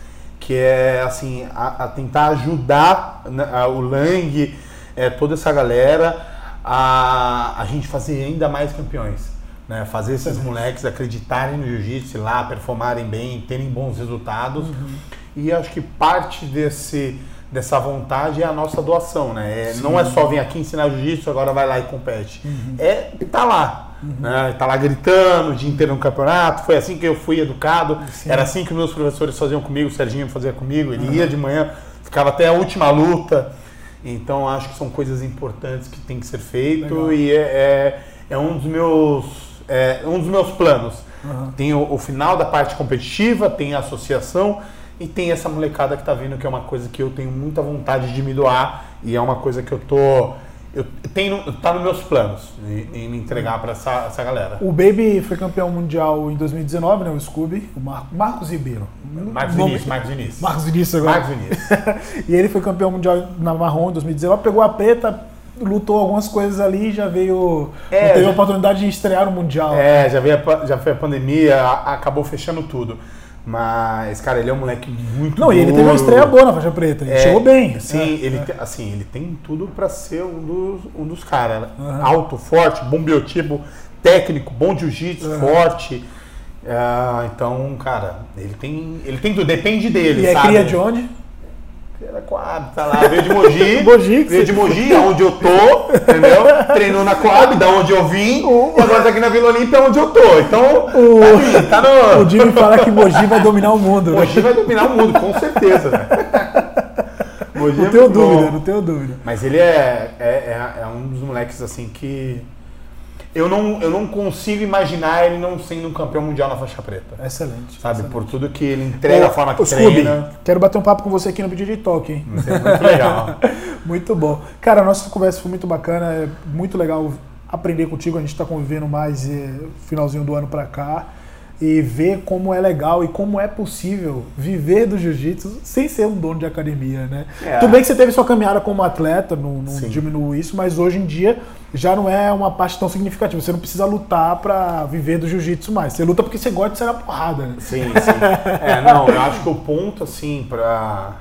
que 0.50 0.56
é 0.56 1.00
assim, 1.06 1.46
a, 1.54 1.84
a 1.84 1.86
tentar 1.86 2.30
ajudar 2.30 3.22
né, 3.26 3.48
a- 3.52 3.68
o 3.68 3.80
Lang, 3.80 4.52
é, 4.96 5.08
toda 5.08 5.34
essa 5.34 5.52
galera, 5.52 6.26
a, 6.64 7.54
a 7.56 7.64
gente 7.66 7.86
fazer 7.86 8.24
ainda 8.24 8.48
mais 8.48 8.72
campeões. 8.72 9.30
Né? 9.68 9.84
Fazer 9.84 10.14
esses 10.14 10.36
moleques 10.38 10.84
acreditarem 10.84 11.56
no 11.56 11.64
jiu-jitsu 11.64 12.18
lá, 12.18 12.42
performarem 12.42 13.04
bem, 13.04 13.42
terem 13.42 13.70
bons 13.70 13.98
resultados. 13.98 14.66
E 15.36 15.52
acho 15.52 15.70
que 15.70 15.80
parte 15.80 16.44
desse, 16.46 17.16
dessa 17.50 17.78
vontade 17.78 18.42
é 18.42 18.46
a 18.46 18.52
nossa 18.52 18.80
doação, 18.80 19.34
né? 19.34 19.70
É, 19.70 19.74
não 19.82 19.98
é 19.98 20.04
só 20.04 20.26
vir 20.26 20.38
aqui 20.38 20.58
ensinar 20.58 20.88
jiu-jitsu, 20.88 21.30
agora 21.30 21.52
vai 21.52 21.66
lá 21.66 21.78
e 21.78 21.82
compete. 21.82 22.42
É 22.78 23.10
tá 23.30 23.44
lá. 23.44 23.96
Né? 24.02 24.54
Tá 24.58 24.66
lá 24.66 24.76
gritando 24.76 25.50
o 25.50 25.54
dia 25.54 25.68
inteiro 25.68 25.92
no 25.92 25.98
campeonato. 25.98 26.64
Foi 26.64 26.76
assim 26.76 26.96
que 26.96 27.06
eu 27.06 27.14
fui 27.14 27.40
educado. 27.40 27.98
Era 28.24 28.42
assim 28.42 28.64
que 28.64 28.72
meus 28.72 28.92
professores 28.92 29.38
faziam 29.38 29.60
comigo, 29.60 29.88
o 29.88 29.92
Serginho 29.92 30.28
fazia 30.28 30.52
comigo. 30.52 30.92
Ele 30.92 31.16
ia 31.16 31.26
de 31.26 31.36
manhã, 31.36 31.70
ficava 32.02 32.30
até 32.30 32.46
a 32.46 32.52
última 32.52 32.90
luta. 32.90 33.52
Então 34.04 34.48
acho 34.48 34.70
que 34.70 34.78
são 34.78 34.88
coisas 34.88 35.22
importantes 35.22 35.88
que 35.88 36.00
tem 36.00 36.18
que 36.18 36.26
ser 36.26 36.38
feito 36.38 36.94
Legal. 36.94 37.12
e 37.12 37.30
é, 37.32 37.36
é, 37.36 38.00
é 38.30 38.38
um 38.38 38.56
dos 38.56 38.64
meus 38.64 39.50
é 39.68 40.02
um 40.04 40.18
dos 40.18 40.28
meus 40.28 40.50
planos. 40.52 40.94
Tem 41.56 41.74
o, 41.74 41.92
o 41.92 41.98
final 41.98 42.36
da 42.36 42.46
parte 42.46 42.74
competitiva, 42.74 43.50
tem 43.50 43.74
a 43.74 43.80
associação 43.80 44.60
e 45.00 45.06
tem 45.08 45.32
essa 45.32 45.48
molecada 45.48 45.96
que 45.96 46.04
tá 46.04 46.12
vindo, 46.14 46.36
que 46.36 46.44
é 46.46 46.48
uma 46.48 46.60
coisa 46.60 46.88
que 46.88 47.02
eu 47.02 47.10
tenho 47.10 47.30
muita 47.30 47.62
vontade 47.62 48.12
de 48.12 48.22
me 48.22 48.34
doar 48.34 48.84
e 49.02 49.16
é 49.16 49.20
uma 49.20 49.36
coisa 49.36 49.62
que 49.62 49.72
eu 49.72 49.78
tô. 49.78 50.34
Eu 50.72 50.84
tenho, 51.12 51.52
tá 51.54 51.72
nos 51.72 51.82
meus 51.82 52.00
planos 52.02 52.50
em, 52.94 53.08
me 53.08 53.18
entregar 53.18 53.60
para 53.60 53.72
essa, 53.72 54.04
essa 54.06 54.22
galera. 54.22 54.56
O 54.60 54.70
Baby 54.70 55.20
foi 55.20 55.36
campeão 55.36 55.68
mundial 55.68 56.30
em 56.30 56.36
2019, 56.36 57.02
né? 57.04 57.10
O 57.10 57.18
Scooby. 57.18 57.68
O 57.76 57.80
Mar- 57.80 58.06
Marcos 58.12 58.50
Ribeiro. 58.50 58.86
Marcos 59.32 59.56
Nome- 59.56 59.70
Vinícius, 59.70 59.88
Marcos 59.88 60.10
Vinícius. 60.10 60.40
Marcos 60.40 60.64
Vinícius 60.64 60.94
agora. 61.02 61.18
Marcos 61.20 61.36
Vinícius. 61.36 61.68
e 62.28 62.34
ele 62.36 62.48
foi 62.48 62.60
campeão 62.60 62.90
mundial 62.92 63.30
na 63.38 63.52
Marrom 63.52 63.90
em 63.90 63.94
2019, 63.94 64.42
pegou 64.44 64.62
a 64.62 64.68
preta, 64.68 65.18
lutou 65.60 65.98
algumas 65.98 66.28
coisas 66.28 66.60
ali 66.60 66.90
e 66.90 66.92
já 66.92 67.08
veio. 67.08 67.70
É, 67.90 68.10
teve 68.10 68.22
já- 68.22 68.28
a 68.28 68.30
oportunidade 68.32 68.78
de 68.78 68.88
estrear 68.88 69.24
no 69.26 69.32
Mundial. 69.32 69.74
É, 69.74 70.08
já, 70.08 70.20
veio 70.20 70.36
a 70.36 70.66
já 70.66 70.78
foi 70.78 70.92
a 70.92 70.94
pandemia, 70.94 71.60
a- 71.60 71.94
acabou 71.94 72.22
fechando 72.22 72.62
tudo. 72.62 72.96
Mas, 73.46 74.20
cara, 74.20 74.38
ele 74.38 74.50
é 74.50 74.52
um 74.52 74.56
moleque 74.58 74.90
muito 74.90 75.40
Não, 75.40 75.52
e 75.52 75.58
ele 75.58 75.72
teve 75.72 75.82
uma 75.84 75.94
estreia 75.94 76.26
boa 76.26 76.44
na 76.44 76.52
faixa 76.52 76.70
preta. 76.70 77.04
Ele 77.04 77.12
É, 77.12 77.18
chegou 77.18 77.40
bem. 77.40 77.80
Sim, 77.80 77.98
É, 77.98 78.06
ele, 78.26 78.36
é. 78.36 78.40
Tem, 78.40 78.54
assim, 78.58 78.92
ele 78.92 79.04
tem 79.04 79.38
tudo 79.42 79.66
pra 79.74 79.88
ser 79.88 80.22
um 80.22 80.40
dos, 80.40 80.80
um 80.96 81.04
dos 81.06 81.24
caras. 81.24 81.68
Aham. 81.78 82.02
Alto, 82.02 82.36
forte, 82.36 82.84
bom 82.84 83.02
biotipo, 83.02 83.60
técnico, 84.02 84.52
bom 84.52 84.76
jiu-jitsu, 84.76 85.38
forte. 85.38 86.04
Ah, 86.66 87.28
então, 87.34 87.74
cara, 87.82 88.20
ele 88.36 88.54
tem, 88.60 89.00
ele 89.06 89.16
tem 89.16 89.32
tudo, 89.34 89.46
depende 89.46 89.88
dele, 89.88 90.20
E 90.22 90.26
é 90.26 90.32
sabe? 90.34 90.48
cria 90.48 90.64
de 90.64 90.76
onde? 90.76 91.08
Era 92.02 92.20
Coab, 92.22 92.74
tá 92.74 92.86
lá, 92.86 92.96
veio 93.08 93.22
de 93.22 93.28
Mogi, 93.28 93.82
Mogi, 93.84 94.24
veio 94.24 94.44
de 94.44 94.52
Mogi, 94.54 94.94
aonde 94.94 95.22
eu 95.22 95.32
tô, 95.32 95.94
entendeu? 95.94 96.44
Treinou 96.72 97.04
na 97.04 97.14
Coab, 97.14 97.56
da 97.56 97.68
onde 97.68 97.92
eu 97.92 98.06
vim, 98.08 98.40
e 98.76 98.80
agora 98.80 99.02
tá 99.02 99.10
aqui 99.10 99.20
na 99.20 99.28
Vila 99.28 99.48
Olímpia, 99.50 99.82
onde 99.82 99.98
eu 99.98 100.08
tô. 100.08 100.38
Então, 100.40 100.86
O- 100.94 101.68
tá, 101.68 101.82
tá 101.82 101.88
no... 102.16 102.24
O 102.24 102.28
Jimmy 102.30 102.52
fala 102.52 102.78
que 102.78 102.90
Mogi 102.90 103.26
vai 103.26 103.40
dominar 103.40 103.72
o 103.74 103.78
mundo. 103.78 104.12
né? 104.12 104.18
Mogi 104.20 104.40
vai 104.40 104.54
dominar 104.54 104.86
o 104.86 104.90
mundo, 104.96 105.20
com 105.20 105.38
certeza. 105.38 105.90
né? 105.90 106.06
Mogi 107.54 107.76
Não 107.78 107.86
é 107.86 107.90
tenho 107.90 108.02
muito 108.04 108.18
bom. 108.18 108.30
dúvida, 108.36 108.50
não 108.50 108.60
tenho 108.60 108.80
dúvida. 108.80 109.14
Mas 109.22 109.44
ele 109.44 109.58
é, 109.58 110.10
é, 110.18 110.24
é, 110.26 110.72
é 110.82 110.86
um 110.86 111.06
dos 111.08 111.20
moleques 111.20 111.60
assim 111.60 111.88
que. 111.92 112.40
Eu 113.32 113.48
não, 113.48 113.80
eu 113.80 113.90
não 113.90 114.08
consigo 114.08 114.62
imaginar 114.62 115.24
ele 115.24 115.38
não 115.38 115.56
sendo 115.58 115.86
um 115.86 115.92
campeão 115.92 116.20
mundial 116.20 116.48
na 116.48 116.56
faixa 116.56 116.82
preta. 116.82 117.14
Excelente. 117.24 117.80
Sabe? 117.80 118.00
excelente. 118.00 118.12
Por 118.12 118.24
tudo 118.24 118.48
que 118.50 118.64
ele 118.64 118.84
entrega, 118.84 119.28
a 119.28 119.30
forma 119.30 119.54
que 119.54 119.64
treina. 119.64 120.32
quero 120.42 120.58
bater 120.58 120.78
um 120.78 120.82
papo 120.82 121.04
com 121.04 121.10
você 121.10 121.28
aqui 121.28 121.40
no 121.40 121.48
BJJ 121.48 121.76
Talk, 121.76 122.12
hein? 122.12 122.26
Isso 122.36 122.50
é 122.50 122.58
muito 122.58 122.82
legal. 122.82 123.36
Muito 123.86 124.14
bom. 124.14 124.42
Cara, 124.60 124.82
a 124.82 124.84
nossa 124.84 125.08
conversa 125.08 125.40
foi 125.40 125.48
muito 125.48 125.66
bacana, 125.66 126.12
é 126.12 126.28
muito 126.46 126.76
legal 126.76 127.14
aprender 127.48 127.86
contigo. 127.86 128.18
A 128.18 128.20
gente 128.20 128.30
está 128.30 128.44
convivendo 128.44 128.86
mais 128.86 129.28
é, 129.28 129.54
finalzinho 129.86 130.22
do 130.22 130.34
ano 130.34 130.46
para 130.48 130.66
cá. 130.66 131.06
E 131.60 131.82
ver 131.82 132.22
como 132.24 132.54
é 132.54 132.60
legal 132.60 133.04
e 133.04 133.08
como 133.08 133.38
é 133.38 133.46
possível 133.46 134.24
viver 134.36 134.86
do 134.86 134.96
jiu-jitsu 134.96 135.60
sem 135.62 135.88
ser 135.88 136.06
um 136.06 136.16
dono 136.16 136.40
de 136.40 136.46
academia, 136.46 137.06
né? 137.06 137.26
É. 137.44 137.58
Tudo 137.58 137.70
bem 137.70 137.82
que 137.82 137.86
você 137.86 137.94
teve 137.94 138.10
sua 138.12 138.24
caminhada 138.24 138.60
como 138.60 138.82
atleta, 138.82 139.36
não, 139.36 139.60
não 139.62 139.88
diminuo 139.88 140.34
isso, 140.34 140.56
mas 140.56 140.78
hoje 140.78 140.98
em 140.98 141.04
dia 141.04 141.38
já 141.74 141.94
não 141.94 142.08
é 142.08 142.32
uma 142.32 142.50
parte 142.50 142.78
tão 142.78 142.88
significativa. 142.88 143.40
Você 143.40 143.52
não 143.52 143.58
precisa 143.58 143.84
lutar 143.84 144.36
pra 144.36 144.84
viver 144.84 145.18
do 145.18 145.28
jiu-jitsu 145.28 145.70
mais. 145.70 145.92
Você 145.92 146.04
luta 146.04 146.22
porque 146.22 146.38
você 146.38 146.50
gosta 146.50 146.70
de 146.70 146.78
ser 146.78 146.84
na 146.86 146.94
porrada, 146.94 147.44
né? 147.44 147.56
Sim, 147.58 147.84
sim. 147.84 148.10
É, 148.62 148.80
não, 148.80 149.06
eu 149.08 149.20
acho 149.20 149.42
que 149.42 149.48
o 149.48 149.54
ponto, 149.54 150.04
assim, 150.04 150.46
pra, 150.48 151.16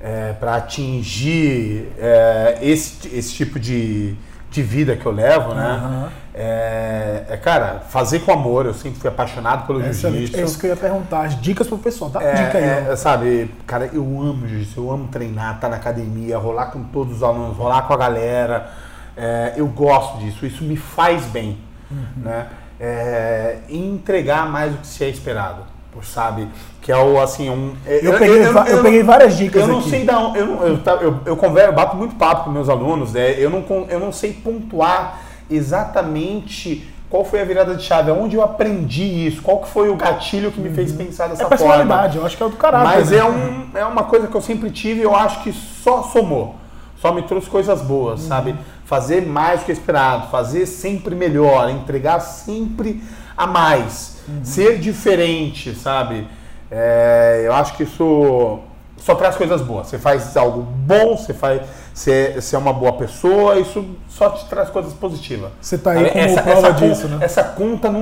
é, 0.00 0.32
pra 0.32 0.56
atingir 0.56 1.88
é, 1.98 2.58
esse, 2.60 3.08
esse 3.16 3.32
tipo 3.32 3.58
de, 3.60 4.14
de 4.56 4.62
vida 4.62 4.96
que 4.96 5.06
eu 5.06 5.12
levo, 5.12 5.54
né? 5.54 5.64
Aham. 5.66 6.08
É, 6.34 7.24
é, 7.30 7.36
cara, 7.36 7.80
fazer 7.88 8.20
com 8.20 8.32
amor. 8.32 8.66
Eu 8.66 8.74
sempre 8.74 8.98
fui 9.00 9.08
apaixonado 9.08 9.66
pelo 9.66 9.80
Excelente. 9.80 10.18
jiu-jitsu. 10.26 10.40
É 10.40 10.44
isso 10.44 10.58
que 10.58 10.66
eu 10.66 10.70
ia 10.70 10.76
perguntar. 10.76 11.22
As 11.22 11.40
dicas 11.40 11.66
pro 11.66 11.78
pessoal. 11.78 12.10
Dá 12.10 12.20
uma 12.20 12.28
É, 12.28 12.34
dica 12.46 12.58
aí. 12.58 12.64
é, 12.92 12.96
sabe, 12.96 13.50
cara, 13.66 13.88
eu 13.92 14.02
amo 14.02 14.46
jiu-jitsu, 14.46 14.80
eu 14.80 14.90
amo 14.90 15.08
treinar, 15.08 15.54
estar 15.56 15.68
na 15.68 15.76
academia, 15.76 16.36
rolar 16.38 16.66
com 16.66 16.82
todos 16.84 17.16
os 17.16 17.22
alunos, 17.22 17.56
rolar 17.56 17.82
com 17.82 17.94
a 17.94 17.96
galera. 17.96 18.68
É, 19.16 19.54
eu 19.56 19.66
gosto 19.66 20.18
disso, 20.18 20.44
isso 20.44 20.62
me 20.64 20.76
faz 20.76 21.24
bem, 21.24 21.58
Uhum. 21.90 22.04
né? 22.24 22.46
É, 22.78 23.58
entregar 23.70 24.46
mais 24.50 24.72
do 24.72 24.78
que 24.78 24.86
se 24.86 25.02
é 25.04 25.08
esperado, 25.08 25.62
sabe? 26.02 26.48
Que 26.82 26.92
é 26.92 26.96
o 26.96 27.20
assim 27.20 27.50
um. 27.50 27.74
Eu 27.86 28.18
peguei 28.18 28.42
va- 28.44 28.68
eu 28.68 28.82
peguei 28.82 29.02
várias 29.02 29.36
dicas 29.36 29.62
Eu 29.62 29.68
não 29.68 29.78
aqui. 29.80 29.90
sei 29.90 30.04
da 30.04 30.18
onde, 30.20 30.38
eu, 30.38 30.46
eu, 30.62 30.78
eu, 31.00 31.20
eu 31.26 31.36
converso, 31.36 31.72
bato 31.72 31.96
muito 31.96 32.14
papo 32.14 32.44
com 32.44 32.50
meus 32.50 32.68
alunos, 32.68 33.12
né? 33.12 33.34
Eu 33.38 33.50
não, 33.50 33.64
eu 33.88 33.98
não 33.98 34.12
sei 34.12 34.32
pontuar 34.32 35.18
exatamente 35.50 36.86
qual 37.08 37.24
foi 37.24 37.40
a 37.40 37.44
virada 37.44 37.74
de 37.76 37.82
chave, 37.84 38.10
onde 38.10 38.34
eu 38.36 38.42
aprendi 38.42 39.26
isso, 39.28 39.40
qual 39.40 39.58
que 39.60 39.68
foi 39.68 39.88
o 39.88 39.96
gatilho 39.96 40.50
que 40.50 40.60
me 40.60 40.70
fez 40.70 40.90
pensar 40.92 41.28
dessa 41.28 41.42
É 41.42 41.44
forma. 41.46 41.56
personalidade, 41.56 42.18
eu 42.18 42.26
acho 42.26 42.36
que 42.36 42.42
é 42.42 42.48
do 42.48 42.56
caráter. 42.56 42.84
Mas 42.96 43.10
né? 43.10 43.18
é, 43.18 43.24
um, 43.24 43.66
é 43.74 43.84
uma 43.84 44.04
coisa 44.04 44.26
que 44.26 44.34
eu 44.34 44.40
sempre 44.40 44.70
tive 44.70 45.00
e 45.00 45.04
eu 45.04 45.14
acho 45.14 45.42
que 45.42 45.52
só 45.52 46.02
somou. 46.02 46.56
Só 47.00 47.12
me 47.12 47.22
trouxe 47.22 47.48
coisas 47.48 47.80
boas, 47.82 48.22
Uhum. 48.22 48.28
sabe? 48.28 48.56
Fazer 48.84 49.24
mais 49.24 49.60
do 49.60 49.66
que 49.66 49.72
esperado, 49.72 50.28
fazer 50.30 50.66
sempre 50.66 51.14
melhor, 51.14 51.70
entregar 51.70 52.18
sempre 52.20 53.02
a 53.36 53.46
mais, 53.46 54.16
Uhum. 54.28 54.44
ser 54.44 54.78
diferente, 54.78 55.74
sabe? 55.74 56.26
É, 56.70 57.42
eu 57.44 57.52
acho 57.52 57.76
que 57.76 57.84
isso 57.84 58.58
só 58.96 59.14
traz 59.14 59.36
coisas 59.36 59.60
boas. 59.62 59.86
Você 59.86 59.98
faz 59.98 60.36
algo 60.36 60.62
bom, 60.62 61.16
você 61.16 61.32
faz, 61.32 61.62
você, 61.94 62.32
você 62.34 62.56
é 62.56 62.58
uma 62.58 62.72
boa 62.72 62.92
pessoa, 62.94 63.58
isso 63.58 63.84
só 64.08 64.30
te 64.30 64.44
traz 64.46 64.68
coisas 64.70 64.92
positivas. 64.94 65.50
Você 65.60 65.78
tá 65.78 65.92
aí 65.92 66.10
como 66.10 66.42
prova 66.42 66.74
con- 66.74 66.88
disso, 66.88 67.06
né? 67.08 67.18
Essa 67.20 67.44
conta 67.44 67.88
não, 67.90 68.00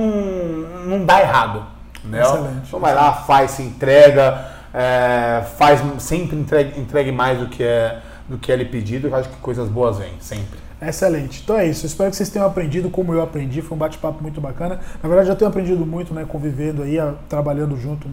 não 0.87 1.05
dá 1.05 1.21
errado. 1.21 1.63
Né? 2.03 2.21
Excelente, 2.21 2.67
Então 2.67 2.79
vai 2.79 2.93
lá, 2.95 3.13
faz, 3.13 3.51
se 3.51 3.61
entrega, 3.63 4.45
é, 4.73 5.43
faz, 5.57 5.81
sempre 5.99 6.35
entregue, 6.37 6.79
entregue 6.79 7.11
mais 7.11 7.37
do 7.39 7.47
que 7.47 7.63
é 7.63 7.99
do 8.27 8.39
que 8.39 8.51
é 8.51 8.55
lhe 8.55 8.65
pedido, 8.65 9.07
eu 9.07 9.15
acho 9.15 9.29
que 9.29 9.35
coisas 9.35 9.69
boas 9.69 9.99
vêm, 9.99 10.13
sempre. 10.19 10.57
Excelente. 10.87 11.41
Então 11.43 11.57
é 11.57 11.65
isso. 11.67 11.85
Espero 11.85 12.09
que 12.09 12.15
vocês 12.15 12.29
tenham 12.29 12.47
aprendido 12.47 12.89
como 12.89 13.13
eu 13.13 13.21
aprendi. 13.21 13.61
Foi 13.61 13.75
um 13.75 13.79
bate-papo 13.79 14.21
muito 14.21 14.39
bacana. 14.41 14.79
Na 15.01 15.07
verdade, 15.09 15.27
já 15.29 15.35
tenho 15.35 15.49
aprendido 15.49 15.85
muito, 15.85 16.13
né? 16.13 16.25
Convivendo 16.27 16.83
aí, 16.83 16.97
trabalhando 17.29 17.77
junto 17.79 18.07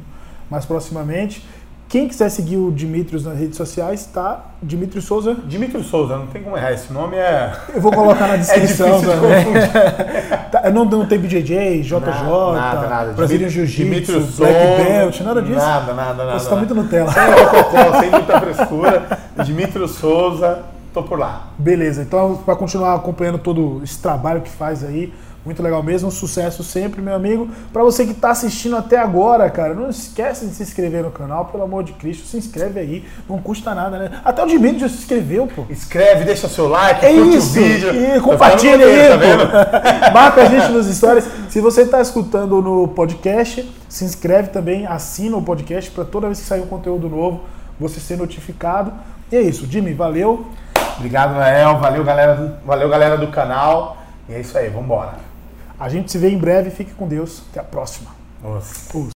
mais 0.50 0.64
proximamente. 0.64 1.44
Quem 1.88 2.08
quiser 2.08 2.30
seguir 2.30 2.56
o 2.56 2.72
Dimitrios 2.72 3.22
nas 3.26 3.38
redes 3.38 3.54
sociais, 3.54 4.06
tá? 4.06 4.46
Dimitri 4.62 5.02
Souza. 5.02 5.36
Dimitri 5.46 5.84
Souza, 5.84 6.16
não 6.16 6.26
tem 6.26 6.42
como 6.42 6.56
errar, 6.56 6.72
esse 6.72 6.90
nome 6.90 7.16
é. 7.18 7.52
Eu 7.74 7.82
vou 7.82 7.92
colocar 7.92 8.28
na 8.28 8.32
É 8.36 8.38
descrição 8.38 8.98
de 8.98 9.06
também. 9.06 9.44
Tá, 10.50 10.70
não, 10.70 10.84
não 10.84 11.06
tem 11.06 11.18
BJJ, 11.18 11.80
JJ, 11.82 11.92
nada, 11.98 12.86
nada. 12.88 13.12
Brazilian 13.12 13.48
Dimitri- 13.48 14.04
Jiu-Jitsu, 14.14 14.36
Black 14.38 14.54
Belt, 14.84 15.20
nada 15.20 15.40
disso. 15.42 15.56
Nada, 15.56 15.94
nada, 15.94 16.24
nada. 16.26 16.38
Você 16.38 16.48
tá 16.50 16.56
muito 16.56 16.74
Nutella. 16.74 17.10
Sem 17.10 17.22
protocolo, 17.24 18.00
sem 18.00 18.10
muita 18.10 18.40
frescura. 18.40 19.18
Dimitri 19.44 19.88
Souza, 19.88 20.58
tô 20.92 21.02
por 21.02 21.18
lá. 21.18 21.48
Beleza, 21.58 22.02
então 22.02 22.36
para 22.44 22.54
continuar 22.54 22.94
acompanhando 22.94 23.38
todo 23.38 23.80
esse 23.82 23.98
trabalho 23.98 24.42
que 24.42 24.50
faz 24.50 24.84
aí, 24.84 25.12
muito 25.44 25.60
legal 25.60 25.82
mesmo, 25.82 26.08
sucesso 26.10 26.62
sempre, 26.62 27.02
meu 27.02 27.14
amigo. 27.14 27.48
Para 27.72 27.82
você 27.82 28.06
que 28.06 28.14
tá 28.14 28.30
assistindo 28.30 28.76
até 28.76 28.96
agora, 28.96 29.50
cara, 29.50 29.74
não 29.74 29.90
esquece 29.90 30.46
de 30.46 30.54
se 30.54 30.62
inscrever 30.62 31.02
no 31.02 31.10
canal, 31.10 31.46
pelo 31.46 31.64
amor 31.64 31.82
de 31.82 31.92
Cristo, 31.94 32.26
se 32.26 32.36
inscreve 32.36 32.78
aí, 32.78 33.04
não 33.28 33.38
custa 33.38 33.74
nada, 33.74 33.98
né? 33.98 34.20
Até 34.24 34.44
o 34.44 34.46
Dimitri 34.46 34.78
já 34.80 34.88
se 34.88 34.98
inscreveu, 34.98 35.48
pô. 35.48 35.64
Inscreve, 35.68 36.24
deixa 36.24 36.48
seu 36.48 36.68
like, 36.68 37.04
É 37.04 37.12
curte 37.12 37.36
isso! 37.36 37.58
o 37.58 37.62
vídeo. 37.62 37.90
E 37.92 38.20
compartilha 38.20 38.86
aí, 38.86 39.08
tá. 39.08 40.10
Marca 40.14 40.42
a 40.42 40.44
gente 40.44 40.70
nos 40.70 40.86
stories. 40.86 41.24
Se 41.48 41.60
você 41.60 41.82
está 41.82 42.00
escutando 42.00 42.62
no 42.62 42.86
podcast, 42.88 43.68
se 43.88 44.04
inscreve 44.04 44.50
também, 44.50 44.86
assina 44.86 45.36
o 45.36 45.42
podcast 45.42 45.90
para 45.90 46.04
toda 46.04 46.28
vez 46.28 46.38
que 46.38 46.46
sair 46.46 46.60
um 46.60 46.66
conteúdo 46.66 47.08
novo, 47.08 47.40
você 47.80 47.98
ser 47.98 48.16
notificado. 48.16 48.92
E 49.30 49.36
é 49.36 49.40
isso, 49.40 49.66
Jimmy, 49.68 49.92
valeu. 49.92 50.46
Obrigado, 51.02 51.34
Nael. 51.34 51.78
Valeu, 51.78 52.04
galera 52.04 52.36
do, 52.36 52.64
valeu, 52.64 52.88
galera 52.88 53.18
do 53.18 53.26
canal. 53.26 53.96
E 54.28 54.34
é 54.34 54.40
isso 54.40 54.56
aí, 54.56 54.68
vambora. 54.68 55.14
A 55.78 55.88
gente 55.88 56.12
se 56.12 56.16
vê 56.16 56.30
em 56.30 56.38
breve, 56.38 56.70
fique 56.70 56.92
com 56.94 57.08
Deus. 57.08 57.42
Até 57.50 57.58
a 57.58 57.64
próxima. 57.64 58.12
Nossa. 58.40 58.96
Os. 58.96 59.11